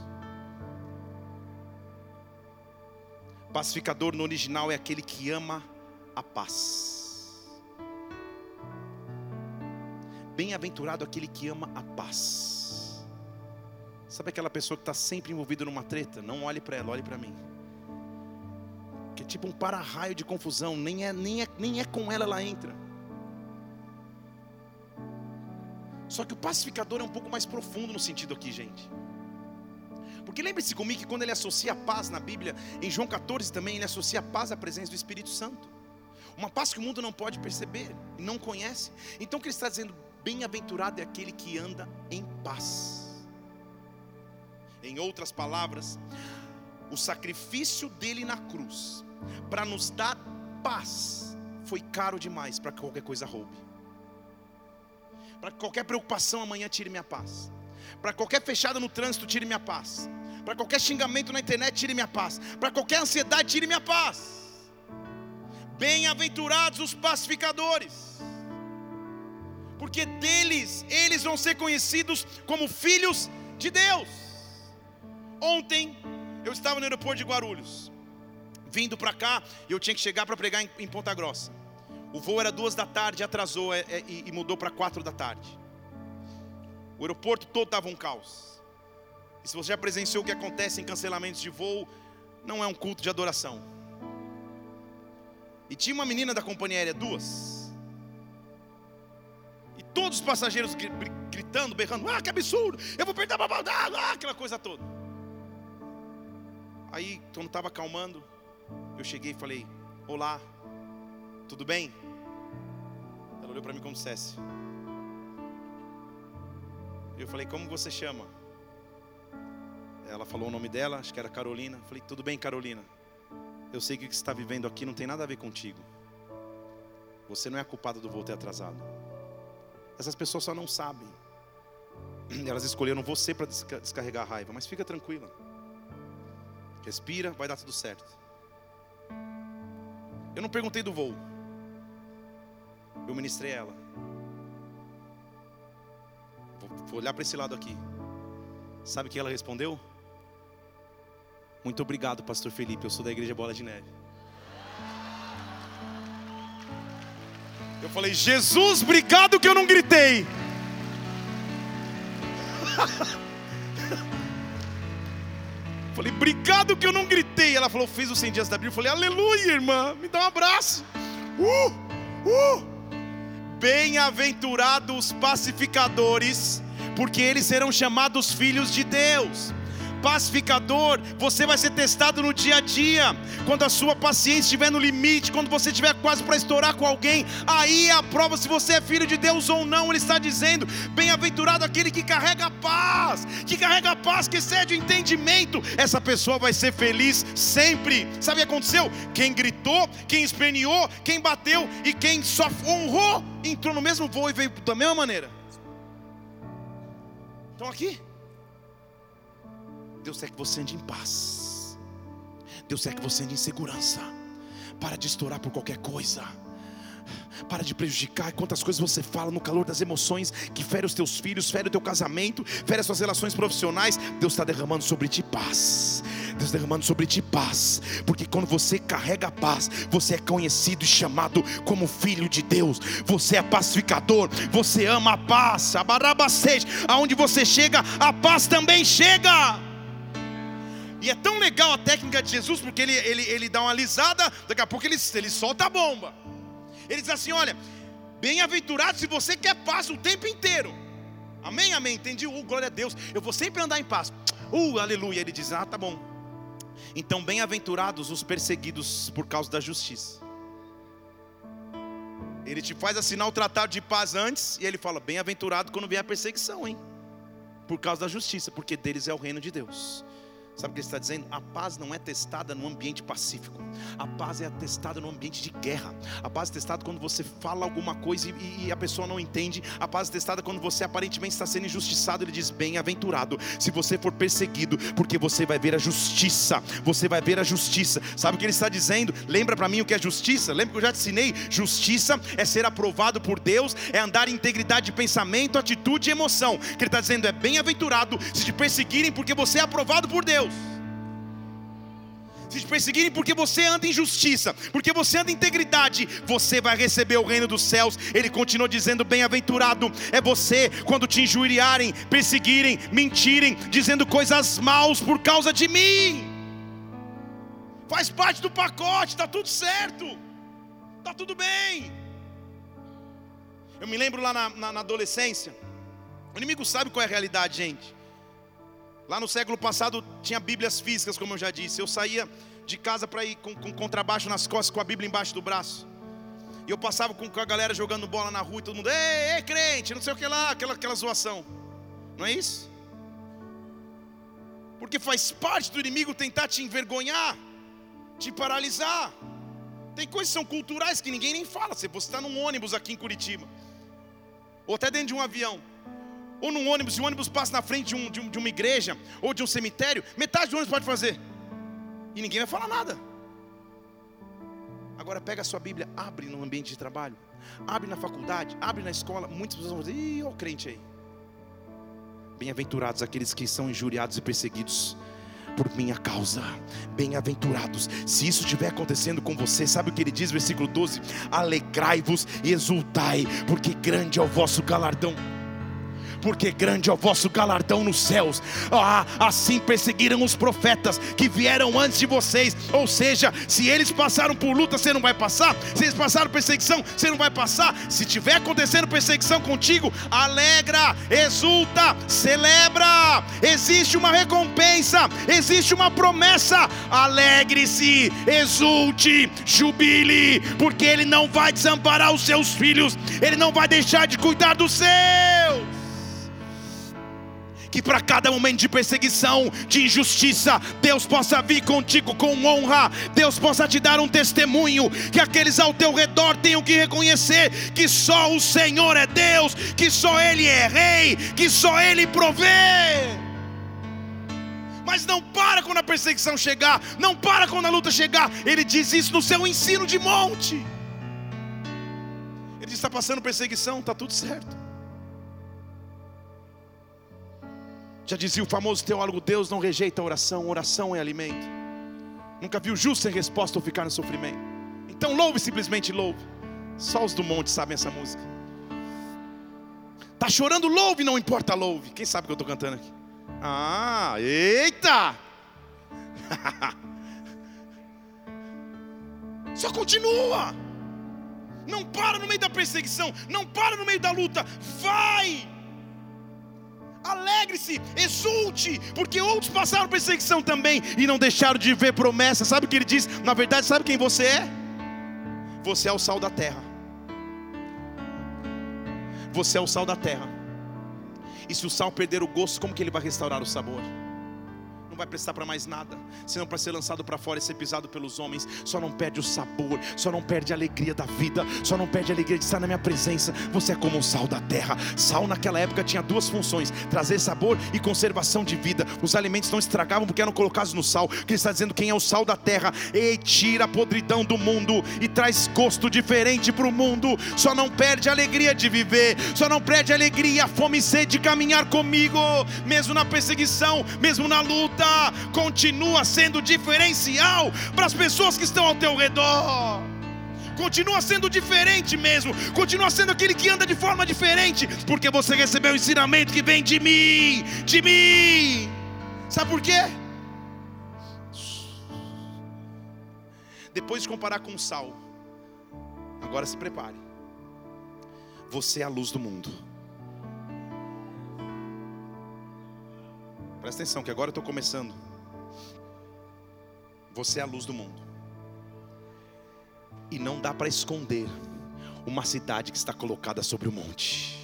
[3.54, 5.64] Pacificador no original é aquele que ama
[6.16, 6.93] a paz.
[10.36, 13.06] Bem-aventurado aquele que ama a paz.
[14.08, 16.22] Sabe aquela pessoa que está sempre envolvida numa treta?
[16.22, 17.34] Não olhe para ela, olhe para mim.
[19.16, 22.24] Que é tipo um para-raio de confusão, nem é, nem, é, nem é com ela
[22.24, 22.76] ela entra.
[26.08, 28.88] Só que o pacificador é um pouco mais profundo no sentido aqui, gente.
[30.24, 33.76] Porque lembre-se comigo que quando ele associa a paz na Bíblia, em João 14 também,
[33.76, 35.68] ele associa a paz à presença do Espírito Santo.
[36.38, 38.92] Uma paz que o mundo não pode perceber e não conhece.
[39.20, 39.96] Então o que ele está dizendo?
[40.24, 43.26] Bem-aventurado é aquele que anda em paz.
[44.82, 46.00] Em outras palavras,
[46.90, 49.04] o sacrifício dele na cruz
[49.50, 50.18] para nos dar
[50.64, 53.58] paz foi caro demais para que qualquer coisa roube.
[55.42, 57.52] Para que qualquer preocupação amanhã tire minha paz.
[58.02, 60.10] Para qualquer fechada no trânsito tire minha paz.
[60.46, 62.40] Para qualquer xingamento na internet tire minha paz.
[62.60, 64.42] Para qualquer ansiedade tire minha paz.
[65.78, 68.22] Bem-aventurados os pacificadores
[69.84, 74.08] porque deles eles vão ser conhecidos como filhos de Deus.
[75.42, 75.94] Ontem
[76.46, 77.92] eu estava no aeroporto de Guarulhos,
[78.72, 81.52] vindo para cá, eu tinha que chegar para pregar em, em, Ponta Grossa.
[82.14, 85.60] O voo era duas da tarde, atrasou é, é, e mudou para quatro da tarde.
[86.98, 88.62] O aeroporto todo estava um caos.
[89.44, 91.86] E se você já presenciou o que acontece em cancelamentos de voo,
[92.46, 93.62] não é um culto de adoração.
[95.70, 97.63] E tinha uma menina da companhia aérea, duas
[99.94, 100.76] Todos os passageiros
[101.32, 104.82] gritando, berrando, ah, que absurdo, eu vou perder a babadada, ah, aquela coisa toda.
[106.92, 108.24] Aí, quando estava acalmando,
[108.98, 109.66] eu cheguei e falei,
[110.08, 110.40] olá,
[111.48, 111.94] tudo bem?
[113.42, 114.36] Ela olhou para mim como dissesse.
[117.18, 118.26] Eu falei, como você chama?
[120.08, 121.78] Ela falou o nome dela, acho que era Carolina.
[121.78, 122.84] Eu falei, tudo bem, Carolina.
[123.72, 125.80] Eu sei que o que você está vivendo aqui não tem nada a ver contigo.
[127.28, 128.76] Você não é a culpada do voo ter atrasado.
[129.98, 131.08] Essas pessoas só não sabem.
[132.48, 135.30] Elas escolheram você para descarregar a raiva, mas fica tranquila.
[136.86, 138.06] Respira, vai dar tudo certo.
[140.36, 141.14] Eu não perguntei do voo.
[143.08, 143.74] Eu ministrei ela.
[146.88, 147.76] vou olhar para esse lado aqui.
[148.84, 149.80] Sabe o que ela respondeu?
[151.64, 152.84] Muito obrigado, pastor Felipe.
[152.86, 154.03] Eu sou da igreja Bola de Neve.
[157.84, 160.26] Eu falei, Jesus, obrigado que eu não gritei.
[165.94, 167.58] falei, obrigado que eu não gritei.
[167.58, 168.70] Ela falou, fez os 100 dias da Bíblia.
[168.70, 170.86] Eu falei, aleluia, irmã, me dá um abraço.
[171.38, 171.68] Uh,
[172.26, 172.66] uh.
[173.60, 176.64] Bem-aventurados pacificadores,
[176.96, 179.54] porque eles serão chamados filhos de Deus
[180.04, 183.16] pacificador, você vai ser testado no dia a dia.
[183.46, 187.26] Quando a sua paciência estiver no limite, quando você estiver quase para estourar com alguém,
[187.48, 189.88] aí é a prova se você é filho de Deus ou não.
[189.88, 194.74] Ele está dizendo: bem-aventurado aquele que carrega a paz, que carrega a paz, que excede
[194.74, 195.64] o entendimento.
[195.78, 198.06] Essa pessoa vai ser feliz sempre.
[198.20, 198.92] Sabe o que aconteceu?
[199.14, 204.34] Quem gritou, quem esperneou, quem bateu e quem só honrou, entrou no mesmo voo e
[204.34, 205.32] veio da mesma maneira.
[207.54, 208.00] Estão aqui?
[210.04, 211.78] Deus quer que você ande em paz.
[212.68, 214.02] Deus quer que você ande em segurança.
[214.80, 216.24] Para de estourar por qualquer coisa.
[217.50, 221.20] Para de prejudicar quantas coisas você fala no calor das emoções que fere os teus
[221.20, 223.98] filhos, fere o teu casamento, fere as suas relações profissionais.
[224.20, 226.04] Deus está derramando sobre ti paz.
[226.38, 231.44] Deus derramando sobre ti paz, porque quando você carrega paz, você é conhecido e chamado
[231.64, 232.80] como filho de Deus.
[233.06, 235.76] Você é pacificador, você ama a paz.
[236.88, 239.73] Aonde você chega, a paz também chega.
[241.04, 244.32] E é tão legal a técnica de Jesus, porque ele, ele, ele dá uma alisada,
[244.48, 246.14] daqui a pouco ele, ele solta a bomba.
[246.90, 247.58] Ele diz assim: olha,
[248.22, 250.74] bem-aventurado se você quer paz o tempo inteiro.
[251.44, 251.96] Amém, amém.
[251.96, 252.26] Entendi.
[252.26, 252.96] Uh, glória a Deus.
[253.14, 254.14] Eu vou sempre andar em paz.
[254.50, 255.20] Uh, aleluia.
[255.20, 256.00] Ele diz: Ah, tá bom.
[256.96, 260.22] Então, bem-aventurados os perseguidos por causa da justiça.
[262.46, 266.00] Ele te faz assinar o tratado de paz antes, e ele fala: Bem-aventurado quando vier
[266.00, 266.78] a perseguição, hein?
[267.68, 270.06] Por causa da justiça, porque deles é o reino de Deus.
[270.56, 271.26] Sabe o que ele está dizendo?
[271.32, 273.60] A paz não é testada no ambiente pacífico.
[273.98, 275.94] A paz é testada no ambiente de guerra.
[276.22, 279.64] A paz é testada quando você fala alguma coisa e, e, a pessoa não entende.
[279.80, 282.24] A paz é testada quando você aparentemente está sendo injustiçado.
[282.24, 286.62] Ele diz: Bem-aventurado se você for perseguido, porque você vai ver a justiça.
[286.84, 288.00] Você vai ver a justiça.
[288.16, 289.14] Sabe o que ele está dizendo?
[289.28, 290.54] Lembra para mim o que é justiça?
[290.54, 291.34] Lembra que eu já te ensinei?
[291.50, 296.56] Justiça é ser aprovado por Deus, é andar em integridade de pensamento, atitude e emoção.
[296.56, 300.24] O que ele está dizendo é: Bem-aventurado se te perseguirem, porque você é aprovado por
[300.24, 300.43] Deus.
[300.48, 300.74] Deus.
[302.54, 306.78] Se te perseguirem porque você anda em justiça, porque você anda em integridade, você vai
[306.78, 307.98] receber o reino dos céus.
[308.14, 315.20] Ele continua dizendo: Bem-aventurado é você quando te injuriarem, perseguirem, mentirem, dizendo coisas maus por
[315.20, 316.30] causa de mim.
[317.90, 320.06] Faz parte do pacote, está tudo certo,
[321.00, 321.92] está tudo bem.
[323.82, 325.54] Eu me lembro lá na, na, na adolescência,
[326.36, 328.03] o inimigo sabe qual é a realidade, gente.
[329.08, 331.82] Lá no século passado tinha Bíblias físicas, como eu já disse.
[331.82, 332.28] Eu saía
[332.66, 335.88] de casa para ir com, com contrabaixo nas costas, com a Bíblia embaixo do braço.
[336.66, 339.42] E eu passava com, a galera jogando bola na rua e todo mundo, ei, ei,
[339.42, 341.46] crente, não sei o que lá, aquela, aquela zoação.
[342.18, 342.72] Não é isso?
[344.80, 347.38] Porque faz parte do inimigo tentar te envergonhar,
[348.18, 349.14] te paralisar.
[349.96, 351.76] Tem coisas que são culturais que ninguém nem fala.
[351.76, 353.46] Você está num ônibus aqui em Curitiba,
[354.66, 355.60] ou até dentro de um avião
[356.44, 358.50] ou num ônibus, se o ônibus passa na frente de, um, de, um, de uma
[358.50, 361.18] igreja ou de um cemitério, metade do ônibus pode fazer.
[362.14, 362.98] E ninguém vai falar nada.
[364.98, 367.16] Agora pega a sua Bíblia, abre no ambiente de trabalho,
[367.66, 369.26] abre na faculdade, abre na escola.
[369.26, 370.80] Muitas pessoas vão dizer, ih, o crente aí.
[372.38, 374.98] Bem-aventurados aqueles que são injuriados e perseguidos
[375.56, 376.44] por minha causa.
[376.94, 377.90] Bem-aventurados.
[378.06, 381.00] Se isso estiver acontecendo com você, sabe o que ele diz, versículo 12?
[381.32, 385.16] Alegrai-vos e exultai, porque grande é o vosso galardão
[386.24, 388.42] porque grande é o vosso galardão nos céus.
[388.72, 392.56] Ah, assim perseguiram os profetas que vieram antes de vocês.
[392.72, 395.56] Ou seja, se eles passaram por luta, você não vai passar.
[395.76, 397.76] Se eles passaram perseguição, você não vai passar.
[397.90, 403.24] Se tiver acontecendo perseguição contigo, alegra, exulta, celebra.
[403.42, 406.70] Existe uma recompensa, existe uma promessa.
[406.90, 414.08] Alegre-se, exulte, jubile, porque Ele não vai desamparar os seus filhos, Ele não vai deixar
[414.08, 415.73] de cuidar dos seus
[417.74, 423.40] que para cada momento de perseguição, de injustiça, Deus possa vir contigo com honra, Deus
[423.40, 428.32] possa te dar um testemunho, que aqueles ao teu redor tenham que reconhecer que só
[428.32, 432.46] o Senhor é Deus, que só Ele é Rei, que só Ele provê.
[434.86, 438.30] Mas não para quando a perseguição chegar, não para quando a luta chegar.
[438.46, 440.64] Ele diz isso no seu ensino de monte.
[442.62, 444.63] Ele está passando perseguição, está tudo certo.
[448.06, 451.48] Já dizia o famoso teólogo: Deus não rejeita a oração, oração é alimento.
[452.42, 454.40] Nunca viu justo sem resposta ou ficar no sofrimento.
[454.90, 456.20] Então louve, simplesmente louve.
[456.78, 458.22] Só os do monte sabem essa música.
[460.20, 461.92] Tá chorando, louve, não importa, louve.
[461.92, 462.92] Quem sabe o que eu estou cantando aqui?
[463.42, 465.16] Ah, eita!
[469.56, 470.54] Só continua.
[471.68, 474.46] Não para no meio da perseguição, não para no meio da luta.
[474.82, 475.53] Vai!
[477.04, 482.46] Alegre-se, exulte, porque outros passaram perseguição também e não deixaram de ver promessa.
[482.46, 483.08] Sabe o que ele diz?
[483.24, 484.50] Na verdade, sabe quem você é?
[485.64, 486.64] Você é o sal da terra.
[489.32, 490.28] Você é o sal da terra.
[491.50, 493.82] E se o sal perder o gosto, como que ele vai restaurar o sabor?
[494.94, 497.90] Não vai prestar para mais nada, senão para ser lançado para fora e ser pisado
[497.90, 498.48] pelos homens.
[498.64, 502.12] Só não perde o sabor, só não perde a alegria da vida, só não perde
[502.12, 503.34] a alegria de estar na minha presença.
[503.52, 504.78] Você é como o sal da terra.
[504.96, 508.86] Sal naquela época tinha duas funções: trazer sabor e conservação de vida.
[509.02, 511.08] Os alimentos não estragavam porque eram colocados no sal.
[511.08, 512.72] Que está dizendo quem é o sal da terra.
[512.94, 517.18] Ei, tira a podridão do mundo e traz gosto diferente para o mundo.
[517.36, 520.82] Só não perde a alegria de viver, só não perde a alegria, a fome e
[520.84, 522.20] sede de caminhar comigo,
[522.64, 524.83] mesmo na perseguição, mesmo na luta
[525.32, 529.82] continua sendo diferencial para as pessoas que estão ao teu redor.
[530.56, 535.74] Continua sendo diferente mesmo, continua sendo aquele que anda de forma diferente, porque você recebeu
[535.74, 538.70] o ensinamento que vem de mim, de mim.
[539.30, 539.82] Sabe por quê?
[543.74, 544.96] Depois de comparar com o sal,
[546.22, 546.96] agora se prepare.
[548.52, 549.50] Você é a luz do mundo.
[553.64, 554.94] Presta atenção, que agora eu estou começando.
[557.14, 557.98] Você é a luz do mundo.
[560.12, 561.30] E não dá para esconder
[562.06, 564.38] uma cidade que está colocada sobre o monte.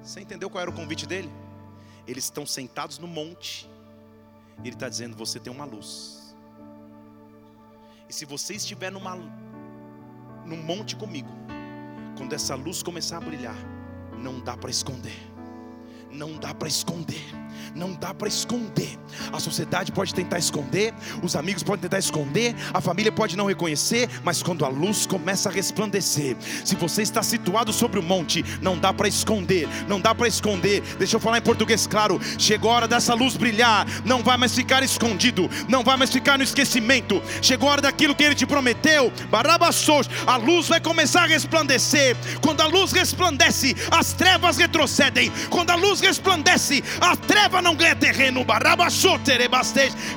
[0.00, 1.28] Você entendeu qual era o convite dele?
[2.06, 3.68] Eles estão sentados no monte.
[4.58, 6.36] E ele está dizendo: Você tem uma luz.
[8.08, 9.16] E se você estiver numa,
[10.46, 11.30] num monte comigo,
[12.16, 13.75] quando essa luz começar a brilhar,
[14.16, 15.35] não dá para esconder.
[16.10, 17.46] Não dá para esconder
[17.76, 18.98] não dá para esconder.
[19.32, 20.92] A sociedade pode tentar esconder,
[21.22, 25.48] os amigos podem tentar esconder, a família pode não reconhecer, mas quando a luz começa
[25.48, 30.14] a resplandecer, se você está situado sobre o monte, não dá para esconder, não dá
[30.14, 30.80] para esconder.
[30.98, 32.20] Deixa eu falar em português claro.
[32.38, 36.38] Chegou a hora dessa luz brilhar, não vai mais ficar escondido, não vai mais ficar
[36.38, 37.22] no esquecimento.
[37.42, 39.12] Chegou a hora daquilo que ele te prometeu.
[39.30, 42.16] Barabassous, a luz vai começar a resplandecer.
[42.40, 45.30] Quando a luz resplandece, as trevas retrocedem.
[45.50, 48.44] Quando a luz resplandece, a treva não ganha terreno.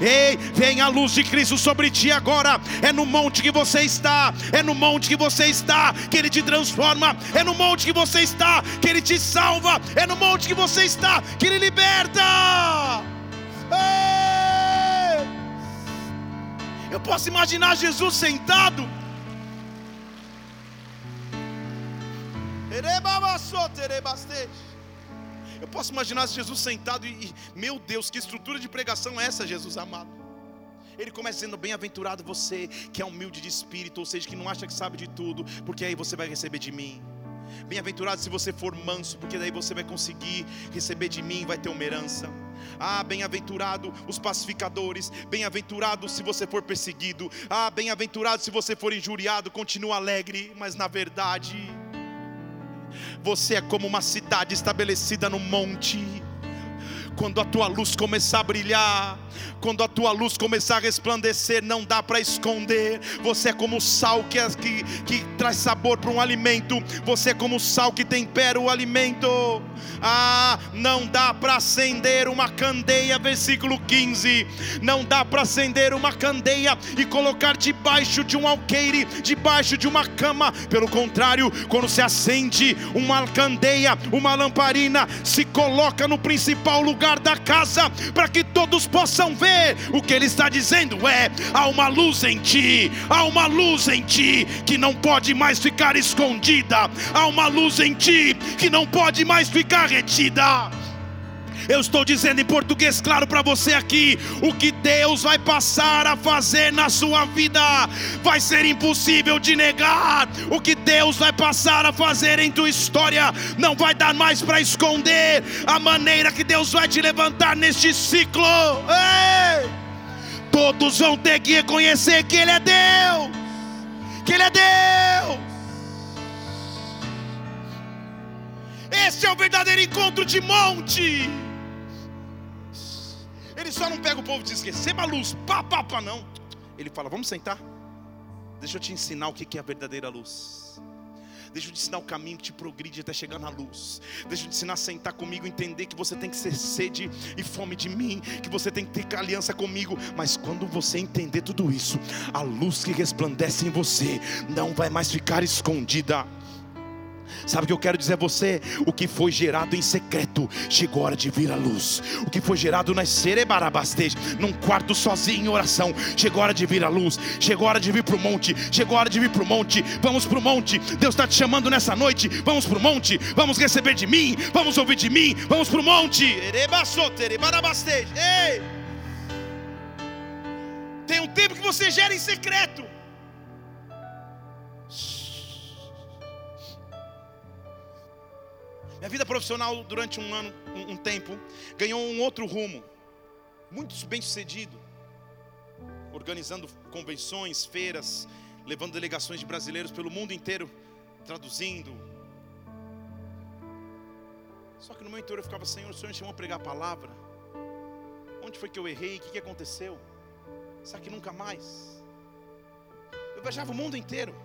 [0.01, 2.59] Ei, vem a luz de Cristo sobre ti agora.
[2.81, 6.41] É no monte que você está, é no monte que você está que Ele te
[6.41, 10.53] transforma, é no monte que você está que Ele te salva, é no monte que
[10.53, 12.21] você está que Ele liberta.
[13.71, 15.27] Ei!
[16.91, 18.87] Eu posso imaginar Jesus sentado.
[22.71, 24.47] Erebabassoterebastej.
[25.61, 29.77] Eu posso imaginar Jesus sentado e, meu Deus, que estrutura de pregação é essa, Jesus
[29.77, 30.09] amado?
[30.97, 34.67] Ele começa dizendo: Bem-aventurado você que é humilde de espírito, ou seja, que não acha
[34.67, 37.01] que sabe de tudo, porque aí você vai receber de mim.
[37.67, 41.69] Bem-aventurado se você for manso, porque daí você vai conseguir receber de mim, vai ter
[41.69, 42.29] uma herança.
[42.79, 47.29] Ah, bem-aventurado os pacificadores, bem-aventurado se você for perseguido.
[47.49, 51.78] Ah, bem-aventurado se você for injuriado, continua alegre, mas na verdade
[53.23, 56.23] você é como uma cidade estabelecida no monte.
[57.19, 59.19] Quando a tua luz começar a brilhar,
[59.59, 63.01] quando a tua luz começar a resplandecer, não dá para esconder.
[63.21, 66.81] Você é como o sal que, que, que traz sabor para um alimento.
[67.03, 69.27] Você é como o sal que tempera o alimento.
[70.01, 74.47] Ah, não dá para acender uma candeia, versículo 15.
[74.81, 80.05] Não dá para acender uma candeia e colocar debaixo de um alqueire, debaixo de uma
[80.05, 80.53] cama.
[80.69, 87.37] Pelo contrário, quando se acende uma candeia, uma lamparina, se coloca no principal lugar da
[87.37, 89.77] casa para que todos possam ver.
[89.91, 94.01] O que ele está dizendo é: há uma luz em ti, há uma luz em
[94.01, 99.25] ti que não pode mais ficar escondida, há uma luz em ti que não pode
[99.25, 100.69] mais ficar retida.
[101.69, 106.17] Eu estou dizendo em português claro para você aqui: o que Deus vai passar a
[106.17, 107.61] fazer na sua vida
[108.23, 110.27] vai ser impossível de negar.
[110.49, 114.59] O que Deus vai passar a fazer em tua história não vai dar mais para
[114.59, 115.43] esconder.
[115.67, 118.43] A maneira que Deus vai te levantar neste ciclo.
[118.43, 119.69] Ei!
[120.51, 123.29] Todos vão ter que reconhecer que Ele é Deus.
[124.25, 125.39] Que Ele é Deus.
[129.07, 131.29] Este é o verdadeiro encontro de monte.
[133.69, 136.25] Ele só não pega o povo e diz: receba a luz, pá, pá, pá, não.
[136.75, 137.59] Ele fala: vamos sentar.
[138.59, 140.81] Deixa eu te ensinar o que é a verdadeira luz.
[141.53, 144.01] Deixa eu te ensinar o caminho que te progride até chegar na luz.
[144.27, 147.43] Deixa eu te ensinar a sentar comigo, entender que você tem que ser sede e
[147.43, 149.95] fome de mim, que você tem que ter aliança comigo.
[150.17, 151.99] Mas quando você entender tudo isso,
[152.33, 156.25] a luz que resplandece em você não vai mais ficar escondida.
[157.45, 158.61] Sabe o que eu quero dizer a você?
[158.85, 162.01] O que foi gerado em secreto, chegou a hora de vir à luz.
[162.25, 166.65] O que foi gerado nas cerebarabastej, num quarto sozinho em oração, chegou a hora de
[166.65, 167.19] vir à luz.
[167.39, 168.55] Chegou a hora de vir para o monte.
[168.71, 169.81] Chegou a hora de vir para o monte.
[170.01, 170.79] Vamos para o monte.
[170.97, 172.27] Deus está te chamando nessa noite.
[172.43, 173.17] Vamos para o monte.
[173.35, 174.35] Vamos receber de mim.
[174.53, 175.35] Vamos ouvir de mim.
[175.47, 176.25] Vamos para o monte.
[178.15, 178.61] Ei!
[181.07, 182.98] Tem um tempo que você gera em secreto.
[188.99, 191.39] Minha vida profissional durante um ano, um, um tempo,
[191.77, 192.83] ganhou um outro rumo,
[193.71, 194.77] muito bem sucedido,
[196.11, 198.27] organizando convenções, feiras,
[198.65, 200.69] levando delegações de brasileiros pelo mundo inteiro,
[201.25, 201.95] traduzindo.
[204.79, 206.63] Só que no meu interior eu ficava, Senhor, o Senhor me chamou a pregar a
[206.63, 207.09] palavra.
[208.43, 209.15] Onde foi que eu errei?
[209.17, 209.97] O que, que aconteceu?
[210.83, 212.03] Será que nunca mais?
[213.35, 214.35] Eu viajava o mundo inteiro.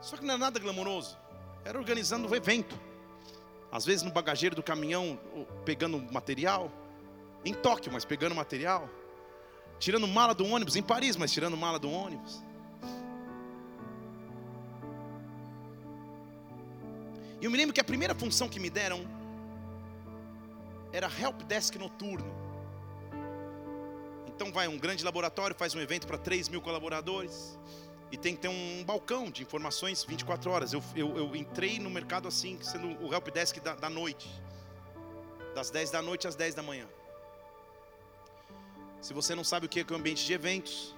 [0.00, 1.23] Só que não era nada glamouroso.
[1.64, 2.78] Era organizando um evento.
[3.72, 5.18] Às vezes no bagageiro do caminhão,
[5.64, 6.70] pegando material.
[7.44, 8.88] Em Tóquio, mas pegando material.
[9.78, 12.42] Tirando mala do ônibus, em Paris, mas tirando mala do ônibus.
[17.40, 19.04] E eu me lembro que a primeira função que me deram
[20.92, 22.32] era help desk noturno.
[24.28, 27.58] Então vai um grande laboratório, faz um evento para 3 mil colaboradores
[28.14, 30.72] e tem que ter um balcão de informações 24 horas.
[30.72, 34.30] Eu, eu, eu entrei no mercado assim, sendo o help desk da, da noite,
[35.52, 36.86] das 10 da noite às 10 da manhã.
[39.00, 40.94] Se você não sabe o que é, o ambiente de eventos,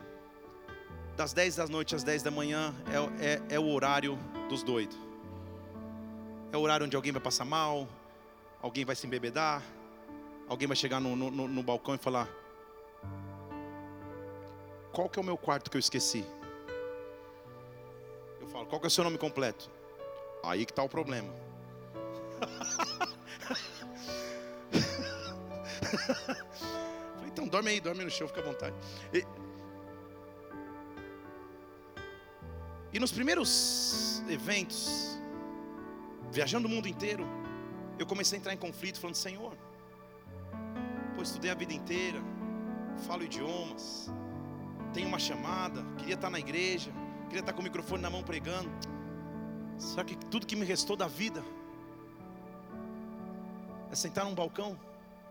[1.17, 2.75] das 10 da noite às 10 da manhã
[3.19, 4.19] é, é, é o horário
[4.51, 4.99] dos doidos.
[6.53, 7.89] É o horário onde alguém vai passar mal,
[8.61, 9.63] alguém vai se embebedar,
[10.47, 12.29] alguém vai chegar no, no, no balcão e falar:
[14.93, 16.23] Qual que é o meu quarto que eu esqueci?
[18.65, 19.71] Qual que é o seu nome completo?
[20.43, 21.29] Aí que está o problema.
[27.17, 28.75] Falei, então dorme aí, dorme no chão, fica à vontade.
[29.13, 29.25] E,
[32.93, 35.19] e nos primeiros eventos,
[36.31, 37.27] viajando o mundo inteiro,
[37.99, 39.57] eu comecei a entrar em conflito, falando, Senhor,
[41.15, 42.21] pô, estudei a vida inteira,
[43.07, 44.11] falo idiomas,
[44.93, 46.93] tenho uma chamada, queria estar na igreja,
[47.27, 48.71] Queria estar com o microfone na mão pregando.
[49.79, 51.43] Será que tudo que me restou da vida
[53.91, 54.79] é sentar num balcão?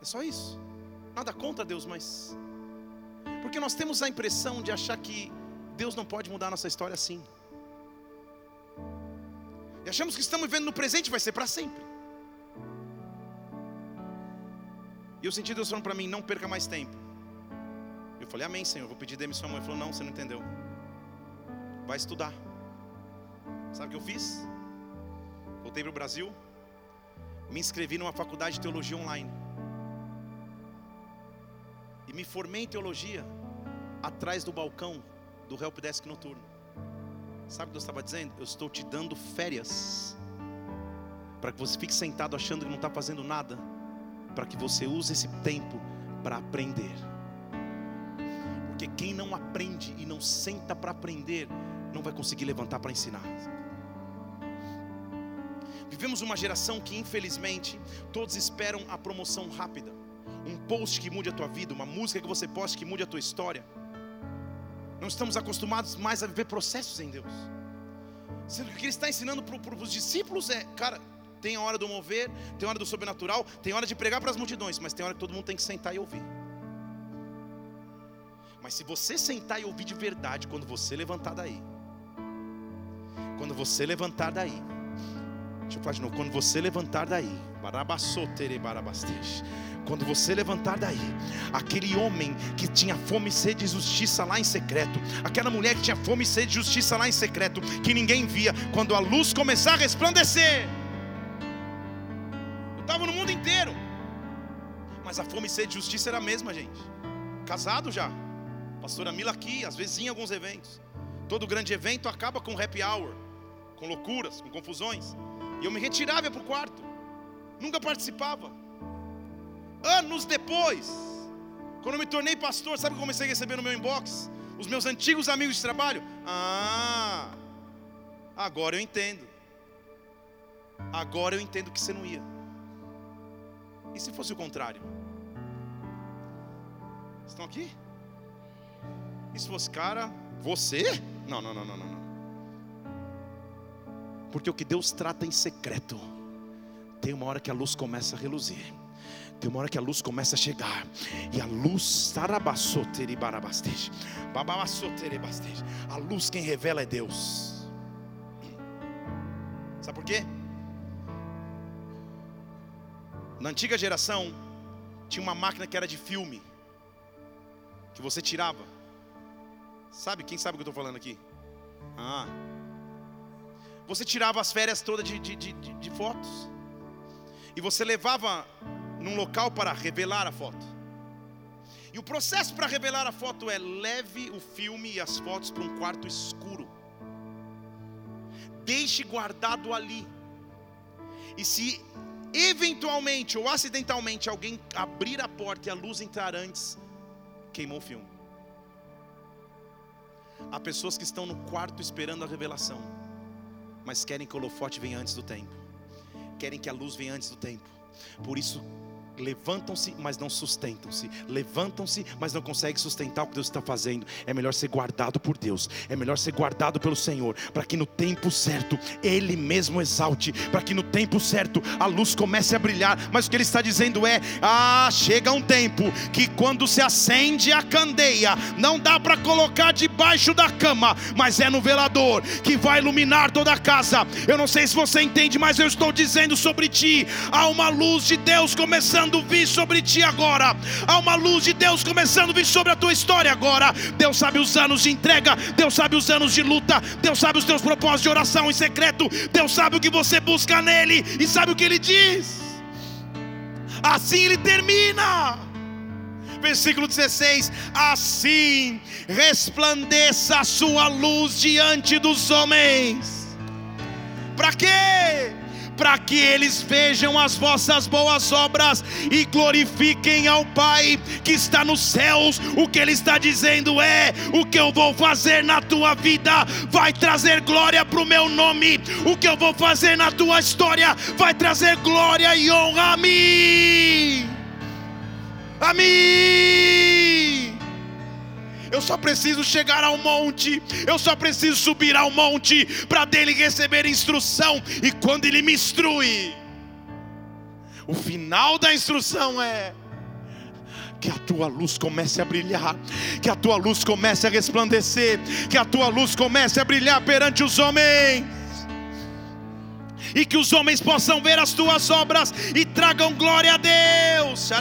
[0.02, 0.60] É só isso.
[1.16, 2.36] Nada contra Deus, mas.
[3.42, 5.32] Porque nós temos a impressão de achar que
[5.76, 7.24] Deus não pode mudar nossa história assim.
[9.86, 11.84] E achamos que estamos vivendo no presente vai ser para sempre.
[15.22, 16.96] E eu senti Deus falando para mim: não perca mais tempo.
[18.20, 18.88] Eu falei: Amém, Senhor.
[18.88, 19.50] Vou pedir demissão.
[19.52, 20.42] Ele falou: Não, você não entendeu
[21.86, 22.34] vai estudar.
[23.72, 24.46] Sabe o que eu fiz?
[25.62, 26.32] Voltei para o Brasil,
[27.50, 29.30] me inscrevi numa faculdade de teologia online.
[32.08, 33.26] E me formei em teologia
[34.02, 35.04] atrás do balcão
[35.50, 36.42] do Help Desk noturno.
[37.48, 38.34] Sabe o que Deus estava dizendo?
[38.38, 40.16] Eu estou te dando férias.
[41.42, 43.58] Para que você fique sentado achando que não está fazendo nada.
[44.34, 45.80] Para que você use esse tempo
[46.24, 46.92] para aprender.
[48.70, 51.48] Porque quem não aprende e não senta para aprender,
[51.96, 53.24] não vai conseguir levantar para ensinar.
[55.90, 57.80] Vivemos uma geração que, infelizmente,
[58.12, 59.92] todos esperam a promoção rápida.
[60.46, 63.08] Um post que mude a tua vida, uma música que você poste que mude a
[63.08, 63.66] tua história.
[65.00, 67.32] Não estamos acostumados mais a viver processos em Deus.
[68.48, 71.00] Sendo que o que ele está ensinando para os discípulos é, cara,
[71.42, 72.30] tem a hora do mover,
[72.60, 75.04] tem a hora do sobrenatural, tem a hora de pregar para as multidões, mas tem
[75.04, 76.22] a hora que todo mundo tem que sentar e ouvir.
[78.62, 81.62] Mas se você sentar e ouvir de verdade, quando você levantar daí,
[83.38, 84.62] quando você levantar daí,
[85.62, 87.40] deixa eu falar de novo, quando você levantar daí,
[89.86, 91.00] quando você levantar daí,
[91.54, 95.82] aquele homem que tinha fome e sede de justiça lá em secreto, aquela mulher que
[95.82, 99.34] tinha fome e sede de justiça lá em secreto, que ninguém via, quando a luz
[99.34, 100.68] começar a resplandecer,
[102.78, 103.76] eu estava no mundo inteiro,
[105.04, 106.80] mas a fome e sede de justiça era a mesma, gente.
[107.46, 108.10] Casado já,
[108.82, 110.82] pastora Mila aqui, às vezes em alguns eventos.
[111.28, 113.25] Todo grande evento acaba com happy hour
[113.78, 115.16] com loucuras, com confusões.
[115.62, 116.84] E eu me retirava para o quarto.
[117.60, 118.52] Nunca participava.
[119.84, 120.92] Anos depois,
[121.84, 124.30] quando eu me tornei pastor, sabe o que comecei a receber no meu inbox?
[124.58, 126.02] Os meus antigos amigos de trabalho.
[126.26, 127.30] Ah,
[128.36, 129.28] agora eu entendo.
[130.92, 132.22] Agora eu entendo que você não ia.
[133.94, 134.82] E se fosse o contrário?
[137.28, 137.70] Estão aqui?
[139.34, 140.12] E se fosse, cara,
[140.42, 141.02] você?
[141.28, 141.95] Não, não, não, não, não.
[144.32, 146.00] Porque o que Deus trata em secreto,
[147.02, 148.74] tem uma hora que a luz começa a reluzir.
[149.40, 150.86] Tem uma hora que a luz começa a chegar.
[151.32, 152.14] E a luz,
[155.90, 157.68] a luz quem revela é Deus.
[159.82, 160.26] Sabe por quê?
[163.40, 164.34] Na antiga geração,
[165.08, 166.42] tinha uma máquina que era de filme,
[167.94, 168.64] que você tirava.
[169.92, 170.24] Sabe?
[170.24, 171.18] Quem sabe o que eu estou falando aqui?
[171.98, 172.26] Ah.
[173.88, 176.50] Você tirava as férias todas de, de, de, de fotos.
[177.56, 178.46] E você levava
[179.00, 180.66] num local para revelar a foto.
[181.94, 185.64] E o processo para revelar a foto é leve o filme e as fotos para
[185.64, 186.68] um quarto escuro.
[188.66, 190.06] Deixe guardado ali.
[191.38, 191.82] E se
[192.34, 196.78] eventualmente ou acidentalmente alguém abrir a porta e a luz entrar antes,
[197.54, 198.06] queimou o filme.
[200.52, 202.82] Há pessoas que estão no quarto esperando a revelação,
[203.86, 205.54] mas querem que o holofote venha antes do tempo,
[206.40, 207.64] querem que a luz venha antes do tempo.
[208.24, 208.62] Por isso
[209.20, 211.10] levantam-se, mas não sustentam-se.
[211.28, 214.06] Levantam-se, mas não conseguem sustentar o que Deus está fazendo.
[214.26, 217.86] É melhor ser guardado por Deus, é melhor ser guardado pelo Senhor, para que no
[217.86, 222.98] tempo certo Ele mesmo exalte, para que no tempo certo a luz comece a brilhar.
[223.12, 227.52] Mas o que Ele está dizendo é: ah, chega um tempo que quando se acende
[227.52, 232.80] a candeia, não dá para colocar debaixo da cama, mas é no velador que vai
[232.80, 234.06] iluminar toda a casa.
[234.28, 238.06] Eu não sei se você entende, mas eu estou dizendo sobre ti: há uma luz
[238.06, 240.56] de Deus começando começando a vir sobre ti agora.
[240.88, 243.72] Há uma luz de Deus começando a vir sobre a tua história agora.
[243.98, 247.46] Deus sabe os anos de entrega, Deus sabe os anos de luta, Deus sabe os
[247.46, 251.52] teus propósitos de oração em secreto, Deus sabe o que você busca nele e sabe
[251.52, 252.42] o que ele diz.
[253.84, 255.38] Assim ele termina.
[256.42, 263.38] Versículo 16: Assim resplandeça a sua luz diante dos homens.
[264.36, 265.45] Para quê?
[265.78, 271.82] Para que eles vejam as vossas boas obras e glorifiquem ao Pai que está nos
[271.82, 272.40] céus.
[272.56, 276.94] O que Ele está dizendo é: o que eu vou fazer na tua vida vai
[276.94, 281.34] trazer glória para o meu nome, o que eu vou fazer na tua história vai
[281.34, 284.30] trazer glória e honra a mim.
[285.60, 287.55] A mim.
[288.76, 293.86] Eu só preciso chegar ao monte, eu só preciso subir ao monte para dele receber
[293.86, 294.62] instrução.
[294.84, 296.36] E quando ele me instrui,
[297.88, 299.72] o final da instrução é
[301.00, 302.76] que a tua luz comece a brilhar,
[303.22, 307.46] que a tua luz comece a resplandecer, que a tua luz comece a brilhar perante
[307.46, 308.26] os homens.
[310.14, 314.52] E que os homens possam ver as tuas obras e tragam glória a Deus.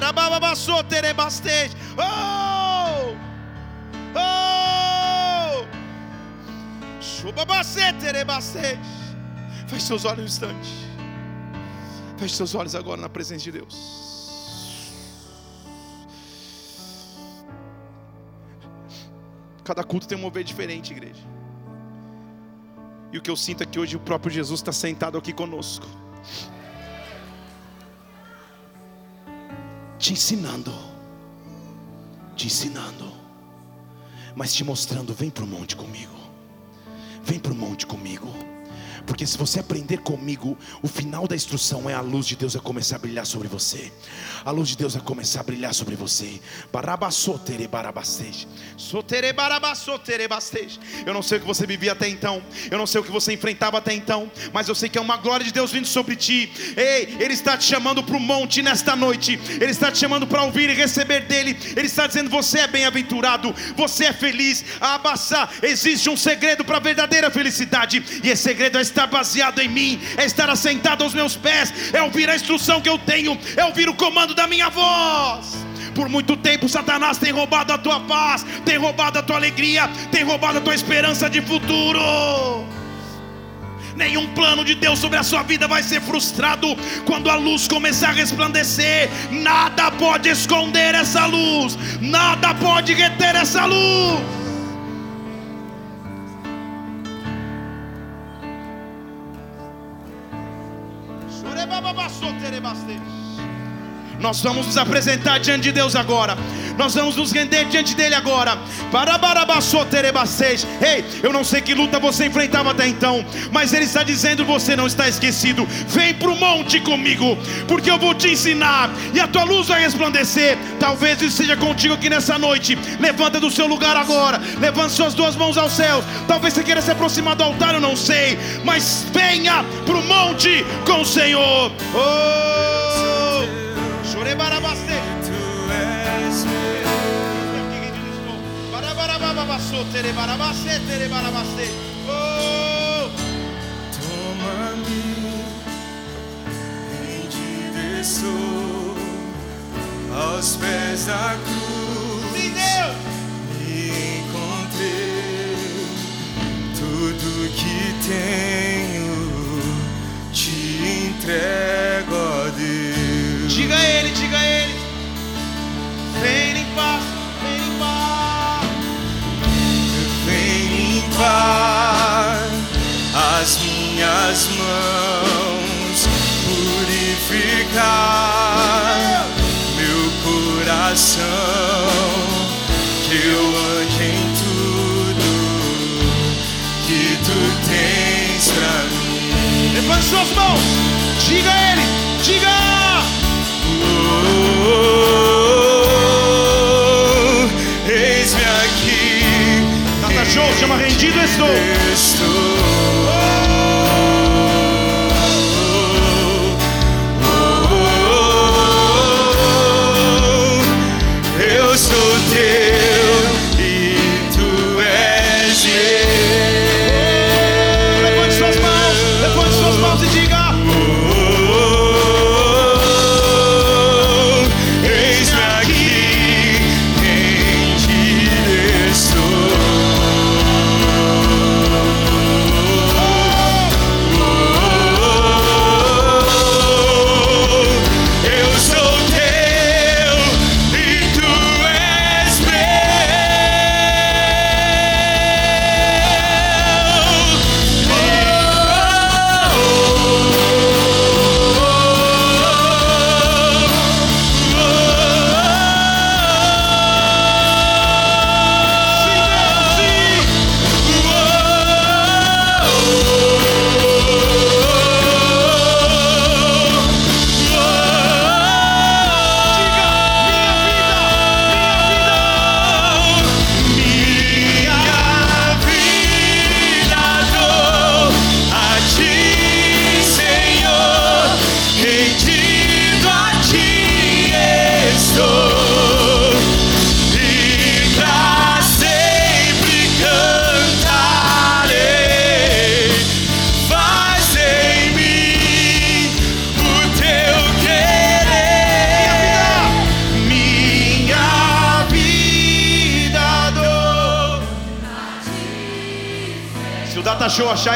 [1.99, 2.34] Oh!
[9.67, 10.69] Feche seus olhos um instante.
[12.19, 14.93] Feche seus olhos agora na presença de Deus.
[19.65, 21.23] Cada culto tem um mover diferente, igreja.
[23.11, 25.87] E o que eu sinto é que hoje o próprio Jesus está sentado aqui conosco,
[29.99, 30.73] te ensinando,
[32.37, 33.25] te ensinando
[34.35, 36.14] mas te mostrando: vem para o monte comigo,
[37.25, 38.54] vem para o monte comigo.
[39.07, 42.61] Porque se você aprender comigo, o final da instrução é a luz de Deus a
[42.61, 43.93] começar a brilhar sobre você.
[44.45, 46.41] A luz de Deus a começar a brilhar sobre você.
[51.07, 52.43] Eu não sei o que você vivia até então.
[52.71, 54.31] Eu não sei o que você enfrentava até então.
[54.53, 56.51] Mas eu sei que é uma glória de Deus vindo sobre ti.
[56.77, 59.39] Ei, Ele está te chamando para o monte nesta noite.
[59.49, 61.57] Ele está te chamando para ouvir e receber dele.
[61.77, 63.55] Ele está dizendo: Você é bem-aventurado.
[63.77, 64.65] Você é feliz.
[64.81, 65.51] Abassar.
[65.63, 68.03] Existe um segredo para a verdadeira felicidade.
[68.23, 72.01] E esse segredo é estar baseado em mim, é estar assentado aos meus pés, é
[72.01, 75.67] ouvir a instrução que eu tenho, é ouvir o comando da minha voz.
[75.97, 80.23] Por muito tempo, Satanás tem roubado a tua paz, tem roubado a tua alegria, tem
[80.23, 82.65] roubado a tua esperança de futuro.
[83.97, 86.67] Nenhum plano de Deus sobre a sua vida vai ser frustrado
[87.05, 89.09] quando a luz começar a resplandecer.
[89.31, 94.44] Nada pode esconder essa luz, nada pode reter essa luz.
[104.25, 106.35] Nós vamos nos apresentar diante de Deus agora.
[106.79, 108.57] Nós vamos nos render diante dele agora.
[110.81, 113.23] Ei, eu não sei que luta você enfrentava até então,
[113.53, 115.69] mas ele está dizendo: você não está esquecido.
[115.89, 117.37] Vem para o monte comigo,
[117.69, 120.57] porque eu vou te ensinar e a tua luz vai resplandecer.
[120.81, 122.79] Talvez isso seja contigo aqui nessa noite.
[122.99, 126.03] Levanta do seu lugar agora, levanta suas duas mãos aos céus.
[126.27, 130.65] Talvez você queira se aproximar do altar, eu não sei, mas venha para o monte
[130.87, 131.71] com o Senhor.
[131.95, 132.74] Oh,
[142.09, 143.11] Oh,
[143.97, 145.45] Toma-me,
[146.93, 148.97] rendido estou
[150.15, 152.41] aos pés da cruz.
[152.41, 152.97] sim, Deus.
[153.59, 155.87] Me encontrei
[156.77, 159.17] tudo que tenho,
[160.33, 162.44] te entrego.
[163.75, 164.75] Diga a ele, diga a ele.
[166.21, 167.01] Vem limpar,
[167.43, 168.61] vem limpar.
[170.25, 170.69] Vem
[171.01, 172.49] limpar
[173.41, 176.09] as minhas mãos,
[177.25, 177.75] purificar
[179.77, 181.25] meu coração,
[183.09, 183.45] que eu
[183.81, 185.29] ande em tudo
[186.87, 187.39] que tu
[187.69, 189.73] tens pra mim.
[189.75, 190.61] Levante suas mãos.
[191.27, 191.83] Diga a ele,
[192.23, 192.49] diga.
[192.51, 192.84] Oh,
[197.89, 199.23] eis-me aqui.
[200.01, 201.49] Tata Show, chama rendido estou.
[201.49, 203.34] Eu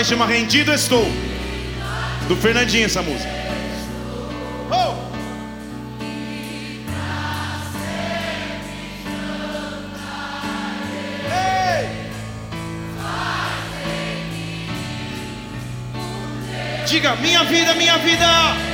[0.09, 1.05] chama rendido estou.
[2.29, 3.29] Do Fernandinho essa música.
[4.71, 5.09] Oh!
[16.87, 18.68] Diga, minha vida, minha vida.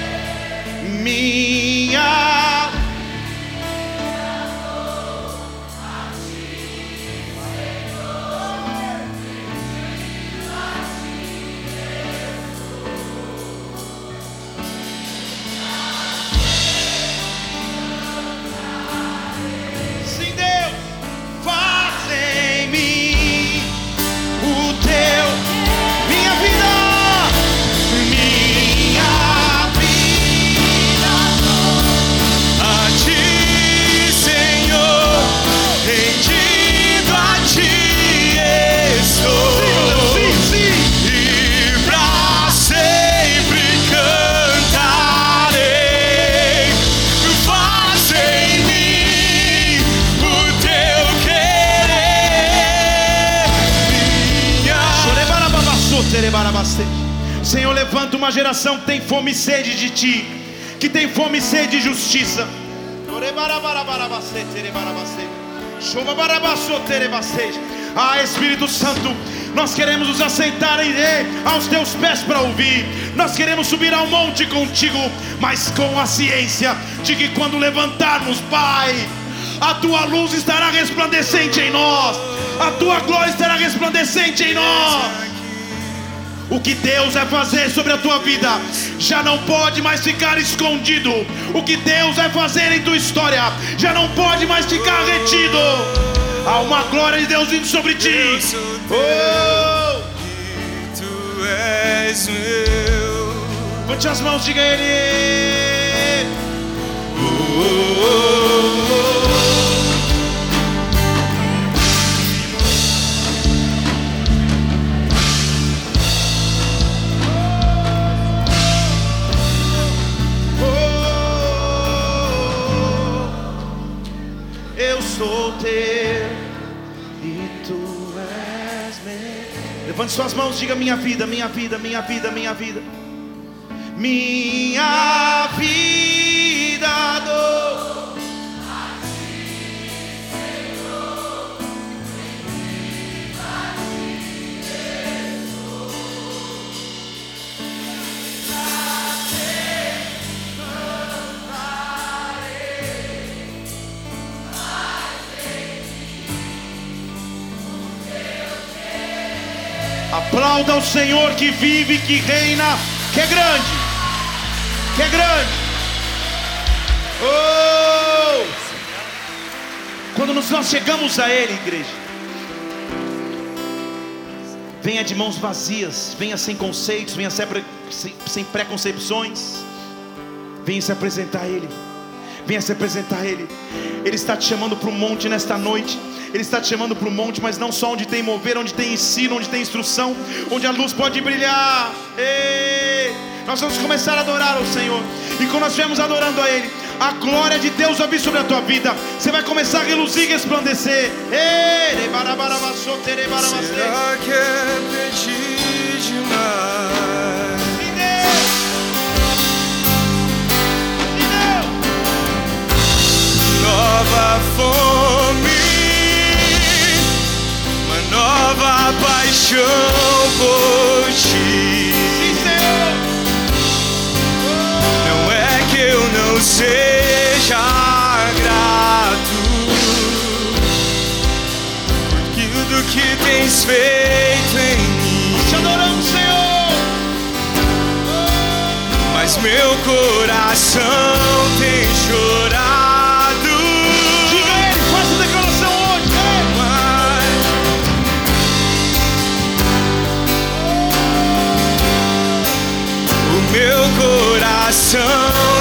[60.05, 60.26] Ti,
[60.78, 62.47] que tem fome e sede de justiça.
[67.97, 69.14] Ah, Espírito Santo,
[69.55, 70.93] nós queremos nos assentar em,
[71.44, 72.85] aos teus pés para ouvir.
[73.14, 74.98] Nós queremos subir ao monte contigo,
[75.40, 78.94] mas com a ciência de que quando levantarmos, Pai,
[79.60, 82.16] a tua luz estará resplandecente em nós,
[82.60, 85.23] a tua glória estará resplandecente em nós.
[86.65, 88.59] O que Deus vai fazer sobre a tua vida
[88.99, 91.11] já não pode mais ficar escondido.
[91.53, 95.59] O que Deus vai fazer em tua história já não pode mais ficar retido.
[96.47, 98.39] Há uma glória de Deus vindo sobre ti.
[98.91, 100.01] Oh!
[100.97, 103.35] Tu és meu.
[103.81, 106.31] Levante as mãos, diga a Ele.
[107.19, 108.73] Oh,
[125.65, 126.28] teu
[127.23, 129.86] e tu és meu.
[129.86, 132.82] Levante suas mãos, diga minha vida, minha vida, minha vida, minha vida.
[133.97, 137.64] Minha vida dou.
[160.19, 162.78] Aplauda o Senhor que vive, que reina,
[163.12, 163.65] que é grande,
[164.95, 165.51] que é grande.
[167.23, 168.45] Oh!
[170.15, 171.91] Quando nós chegamos a Ele, igreja,
[174.82, 179.65] venha de mãos vazias, venha sem conceitos, venha sem pre- sem- sem preconcepções,
[180.65, 181.69] venha se apresentar a Ele.
[182.47, 183.49] Venha se apresentar a Ele.
[184.05, 185.99] Ele está te chamando para o monte nesta noite.
[186.35, 188.93] Ele está te chamando para o monte, mas não só onde tem mover, onde tem
[188.93, 190.16] ensino, onde tem instrução,
[190.51, 191.94] onde a luz pode brilhar.
[192.19, 193.15] Ei!
[193.47, 195.01] Nós vamos começar a adorar ao Senhor.
[195.39, 198.44] E quando nós estivermos adorando a Ele, a glória de Deus vai vir sobre a
[198.44, 198.97] tua vida.
[199.16, 201.12] Você vai começar a reluzir e resplandecer.
[201.31, 202.09] Ei!
[203.69, 206.74] Será que é pedir demais?
[213.62, 215.23] Nova fome,
[218.55, 219.60] nova paixão
[220.39, 221.93] por ti.
[225.06, 227.56] Não é que eu não seja
[228.36, 229.36] grato
[232.10, 235.36] por tudo que tens feito em mim.
[235.48, 236.74] Te adoramos, Senhor!
[239.14, 240.82] Mas meu coração
[241.59, 242.73] tem chorado.
[254.35, 255.53] Coração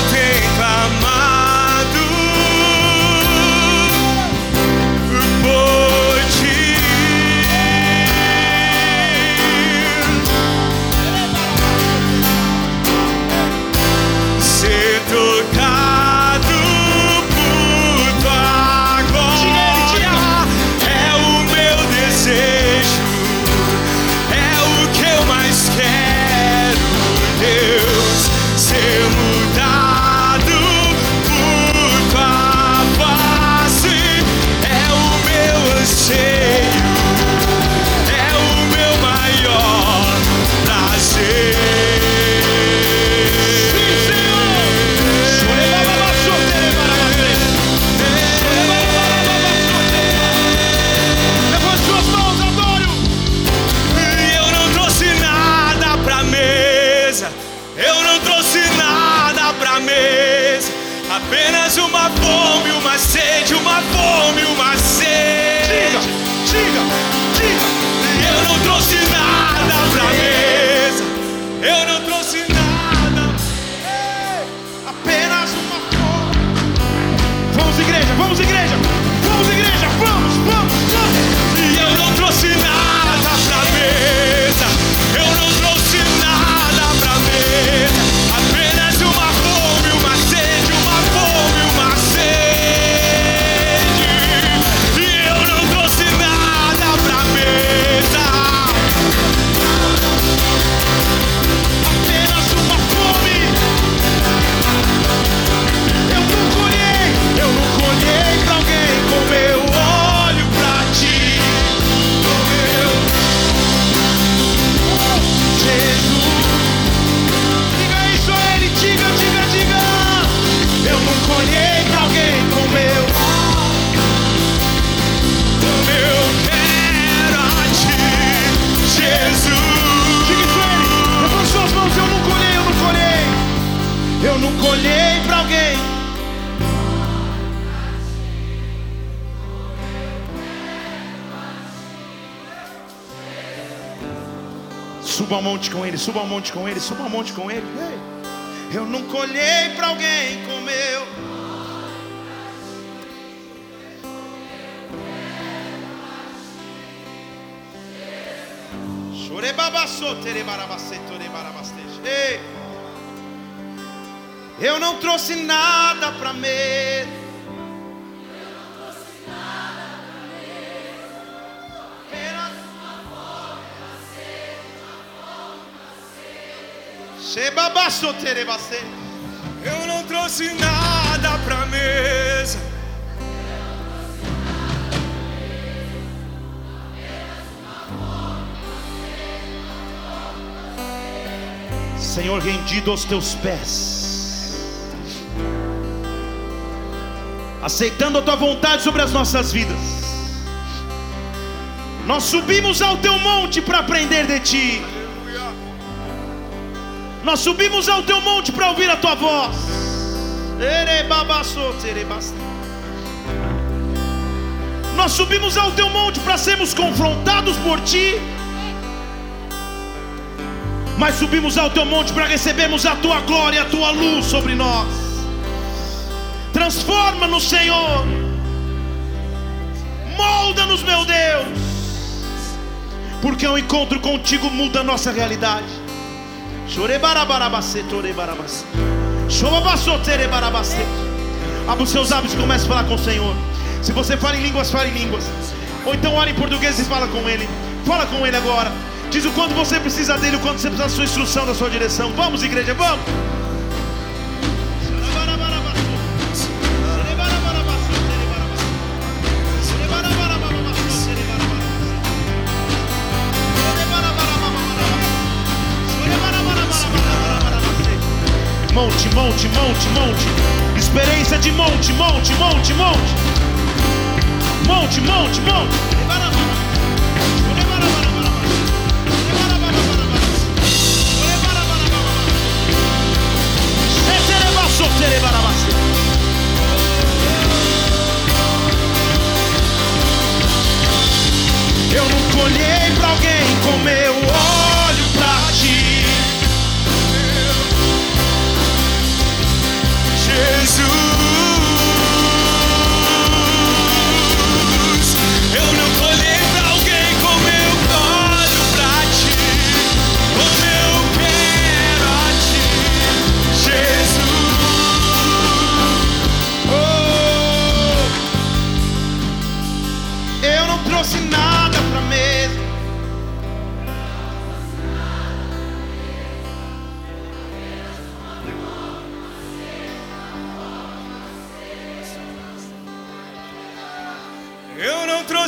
[145.33, 147.65] Suba ao monte com ele, suba ao monte com ele, suba ao monte com ele.
[147.79, 148.77] Ei.
[148.77, 151.07] Eu nunca olhei para alguém como eu.
[164.59, 167.22] Eu não trouxe nada para mim.
[179.65, 182.59] Eu não trouxe nada pra mesa.
[191.97, 194.85] Senhor, rendido aos teus pés,
[197.63, 199.75] aceitando a tua vontade sobre as nossas vidas.
[202.05, 204.92] Nós subimos ao teu monte para aprender de ti.
[207.23, 209.55] Nós subimos ao teu monte para ouvir a tua voz.
[214.95, 218.15] Nós subimos ao teu monte para sermos confrontados por ti.
[220.97, 224.87] Mas subimos ao teu monte para recebermos a tua glória, a tua luz sobre nós.
[226.51, 228.05] Transforma-nos, Senhor.
[230.17, 231.47] Molda-nos, meu Deus.
[233.21, 235.82] Porque o encontro contigo muda a nossa realidade.
[241.67, 243.35] Abra os seus lábios e comece a falar com o Senhor.
[243.83, 245.23] Se você fala em línguas, fale em línguas.
[245.85, 247.47] Ou então ore em português e fala com Ele.
[247.85, 248.71] Fala com Ele agora.
[249.11, 251.69] Diz o quanto você precisa dele, o quanto você precisa da sua instrução, da sua
[251.69, 252.11] direção.
[252.13, 253.05] Vamos, igreja, vamos.
[268.83, 270.77] Monte, monte, monte, monte.
[270.77, 273.15] Experiência de monte, monte, monte, monte.
[274.67, 275.93] Monte, monte, monte.
[291.95, 294.62] Eu não olhei pra alguém com meu olho
[300.33, 301.22] Jesus.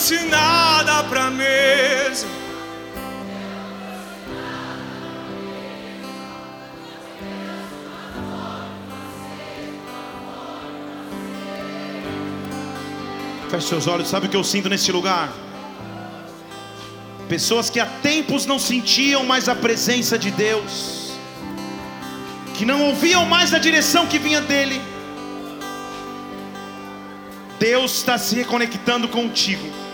[0.06, 2.28] Trouxe nada pra mesa.
[13.50, 15.34] Feche seus olhos, sabe o que eu sinto nesse lugar?
[17.28, 21.14] Pessoas que há tempos não sentiam mais a presença de Deus,
[22.54, 24.80] que não ouviam mais a direção que vinha dEle.
[27.60, 29.85] Deus está se reconectando contigo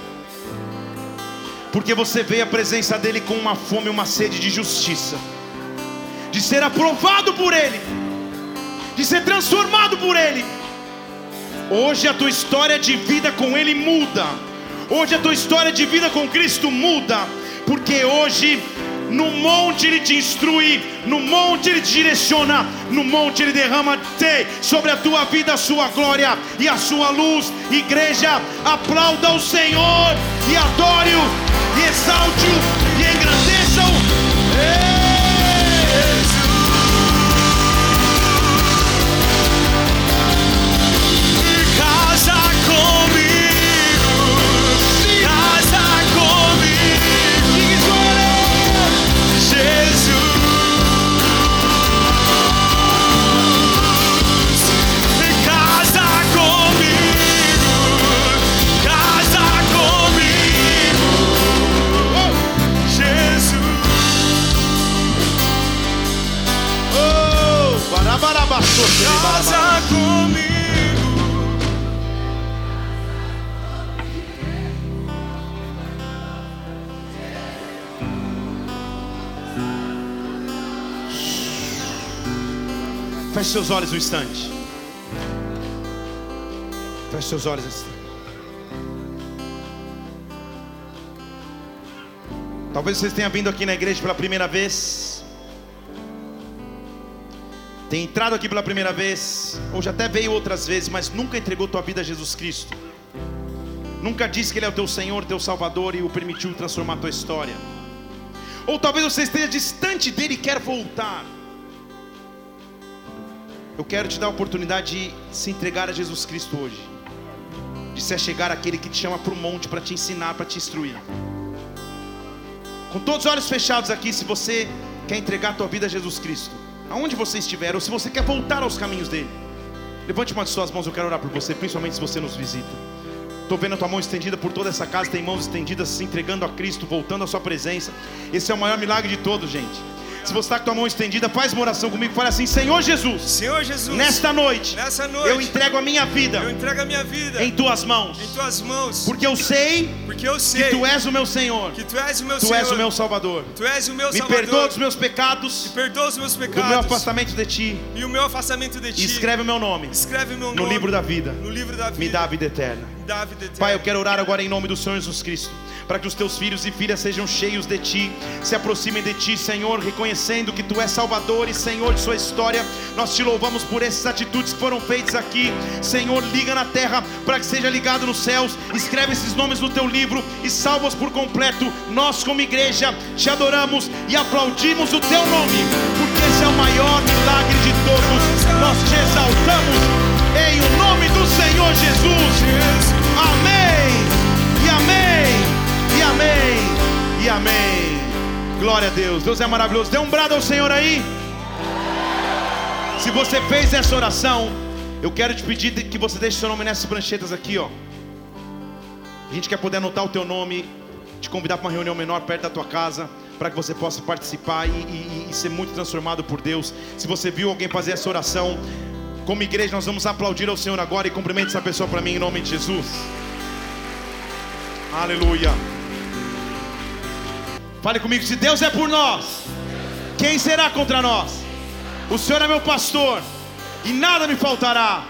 [1.71, 5.17] porque você veio à presença dEle com uma fome, uma sede de justiça,
[6.31, 7.79] de ser aprovado por Ele,
[8.95, 10.43] de ser transformado por Ele.
[11.69, 14.25] Hoje a tua história de vida com Ele muda,
[14.89, 17.25] hoje a tua história de vida com Cristo muda,
[17.65, 18.61] porque hoje
[19.09, 23.97] no monte Ele te instrui, no monte Ele te direciona, no monte Ele derrama
[24.61, 27.51] sobre a tua vida a sua glória e a sua luz.
[27.69, 30.15] Igreja, aplauda o Senhor
[30.49, 32.59] e adore-o e exalte-o
[32.99, 33.50] e engrandeça-o.
[69.21, 70.41] Casa comigo.
[83.33, 84.51] Feche seus olhos um instante.
[87.11, 87.91] Feche seus olhos um instante.
[92.73, 95.10] Talvez vocês tenham vindo aqui na igreja pela primeira vez.
[97.91, 101.67] Tem entrado aqui pela primeira vez, ou já até veio outras vezes, mas nunca entregou
[101.67, 102.73] tua vida a Jesus Cristo.
[104.01, 107.09] Nunca disse que Ele é o teu Senhor, teu Salvador e o permitiu transformar tua
[107.09, 107.53] história.
[108.65, 111.25] Ou talvez você esteja distante dele e quer voltar.
[113.77, 116.79] Eu quero te dar a oportunidade de se entregar a Jesus Cristo hoje.
[117.93, 120.57] De se achegar àquele que te chama para o monte para te ensinar, para te
[120.57, 120.95] instruir.
[122.93, 124.65] Com todos os olhos fechados aqui, se você
[125.09, 128.23] quer entregar a tua vida a Jesus Cristo, aonde você estiver, ou se você quer
[128.23, 129.29] voltar aos caminhos dele,
[130.07, 132.67] levante uma de suas mãos, eu quero orar por você, principalmente se você nos visita.
[133.43, 136.45] Estou vendo a tua mão estendida por toda essa casa, tem mãos estendidas se entregando
[136.45, 137.91] a Cristo, voltando à sua presença.
[138.31, 139.81] Esse é o maior milagre de todos, gente.
[140.23, 142.13] Se você está com a mão estendida, faz uma oração comigo.
[142.13, 143.21] Fale assim: Senhor Jesus.
[143.21, 143.97] Senhor Jesus.
[143.97, 144.75] Nesta noite.
[144.75, 145.29] Nessa noite.
[145.29, 146.39] Eu entrego a minha vida.
[146.39, 147.43] Eu entrego a minha vida.
[147.43, 148.19] Em tuas mãos.
[148.21, 149.05] Em tuas mãos.
[149.05, 149.89] Porque eu sei.
[150.05, 150.63] Porque eu sei.
[150.63, 151.71] Que tu és o meu Senhor.
[151.71, 152.59] Que tu és o meu tu Senhor.
[152.59, 153.43] És o meu Salvador.
[153.55, 154.41] Tu és o meu Me Salvador.
[154.41, 155.67] Me perdoa dos meus pecados.
[155.67, 156.63] Me perdoa os meus pecados.
[156.63, 157.79] Do meu afastamento de ti.
[157.95, 159.01] E o meu afastamento de ti.
[159.01, 159.89] E escreve o meu nome.
[159.91, 160.69] Escreve o meu no nome.
[160.69, 161.31] livro da vida.
[161.33, 161.99] No livro da vida.
[161.99, 163.00] Me dá a vida eterna.
[163.57, 165.51] Pai, eu quero orar agora em nome do Senhor Jesus Cristo
[165.91, 168.09] para que os teus filhos e filhas sejam cheios de ti,
[168.41, 172.65] se aproximem de ti, Senhor, reconhecendo que tu és Salvador e Senhor de sua história.
[172.95, 175.51] Nós te louvamos por essas atitudes que foram feitas aqui.
[175.81, 178.57] Senhor, liga na terra para que seja ligado nos céus.
[178.73, 181.65] Escreve esses nomes no teu livro e salva-os por completo.
[181.89, 185.65] Nós, como igreja, te adoramos e aplaudimos o teu nome,
[185.97, 188.61] porque esse é o maior milagre de todos.
[188.61, 190.00] Nós te exaltamos
[190.49, 192.83] em o nome do Senhor Jesus.
[193.29, 193.91] Amém.
[194.65, 195.61] E amém
[195.97, 198.59] e amém, e amém.
[198.59, 199.91] Glória a Deus, Deus é maravilhoso.
[199.91, 201.01] Dê um brado ao Senhor aí.
[202.99, 204.49] Se você fez essa oração,
[205.01, 207.67] eu quero te pedir que você deixe seu nome nessas pranchetas aqui, ó.
[209.29, 210.65] A gente quer poder anotar o teu nome,
[211.19, 214.67] te convidar para uma reunião menor perto da tua casa, para que você possa participar
[214.67, 216.73] e, e, e ser muito transformado por Deus.
[216.97, 218.57] Se você viu alguém fazer essa oração,
[219.25, 222.19] como igreja, nós vamos aplaudir ao Senhor agora e cumprimente essa pessoa para mim em
[222.19, 222.87] nome de Jesus.
[224.93, 225.51] Aleluia.
[227.81, 229.43] Fale comigo, se Deus é por nós,
[230.17, 231.41] quem será contra nós?
[232.09, 233.21] O Senhor é meu pastor
[233.85, 235.03] e nada me faltará.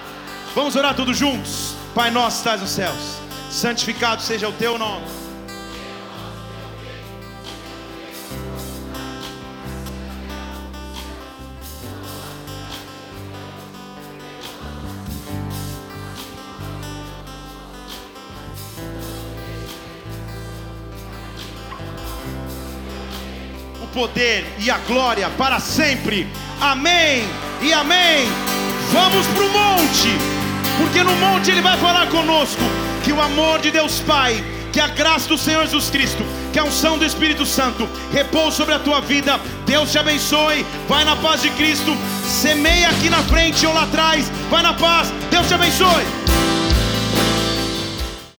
[0.55, 1.75] Vamos orar todos juntos.
[1.93, 3.17] Pai nosso, estás nos céus,
[3.49, 5.20] santificado seja o teu nome.
[23.93, 26.27] Poder e a glória para sempre.
[26.59, 27.23] Amém
[27.61, 28.27] e amém.
[28.91, 30.09] Vamos para o monte,
[30.77, 32.61] porque no monte Ele vai falar conosco.
[33.03, 36.23] Que o amor de Deus Pai, que a graça do Senhor Jesus Cristo,
[36.53, 39.39] que a unção do Espírito Santo repouse sobre a tua vida.
[39.65, 40.65] Deus te abençoe.
[40.88, 41.95] Vai na paz de Cristo.
[42.26, 44.31] Semeia aqui na frente ou lá atrás.
[44.49, 45.11] Vai na paz.
[45.30, 46.20] Deus te abençoe.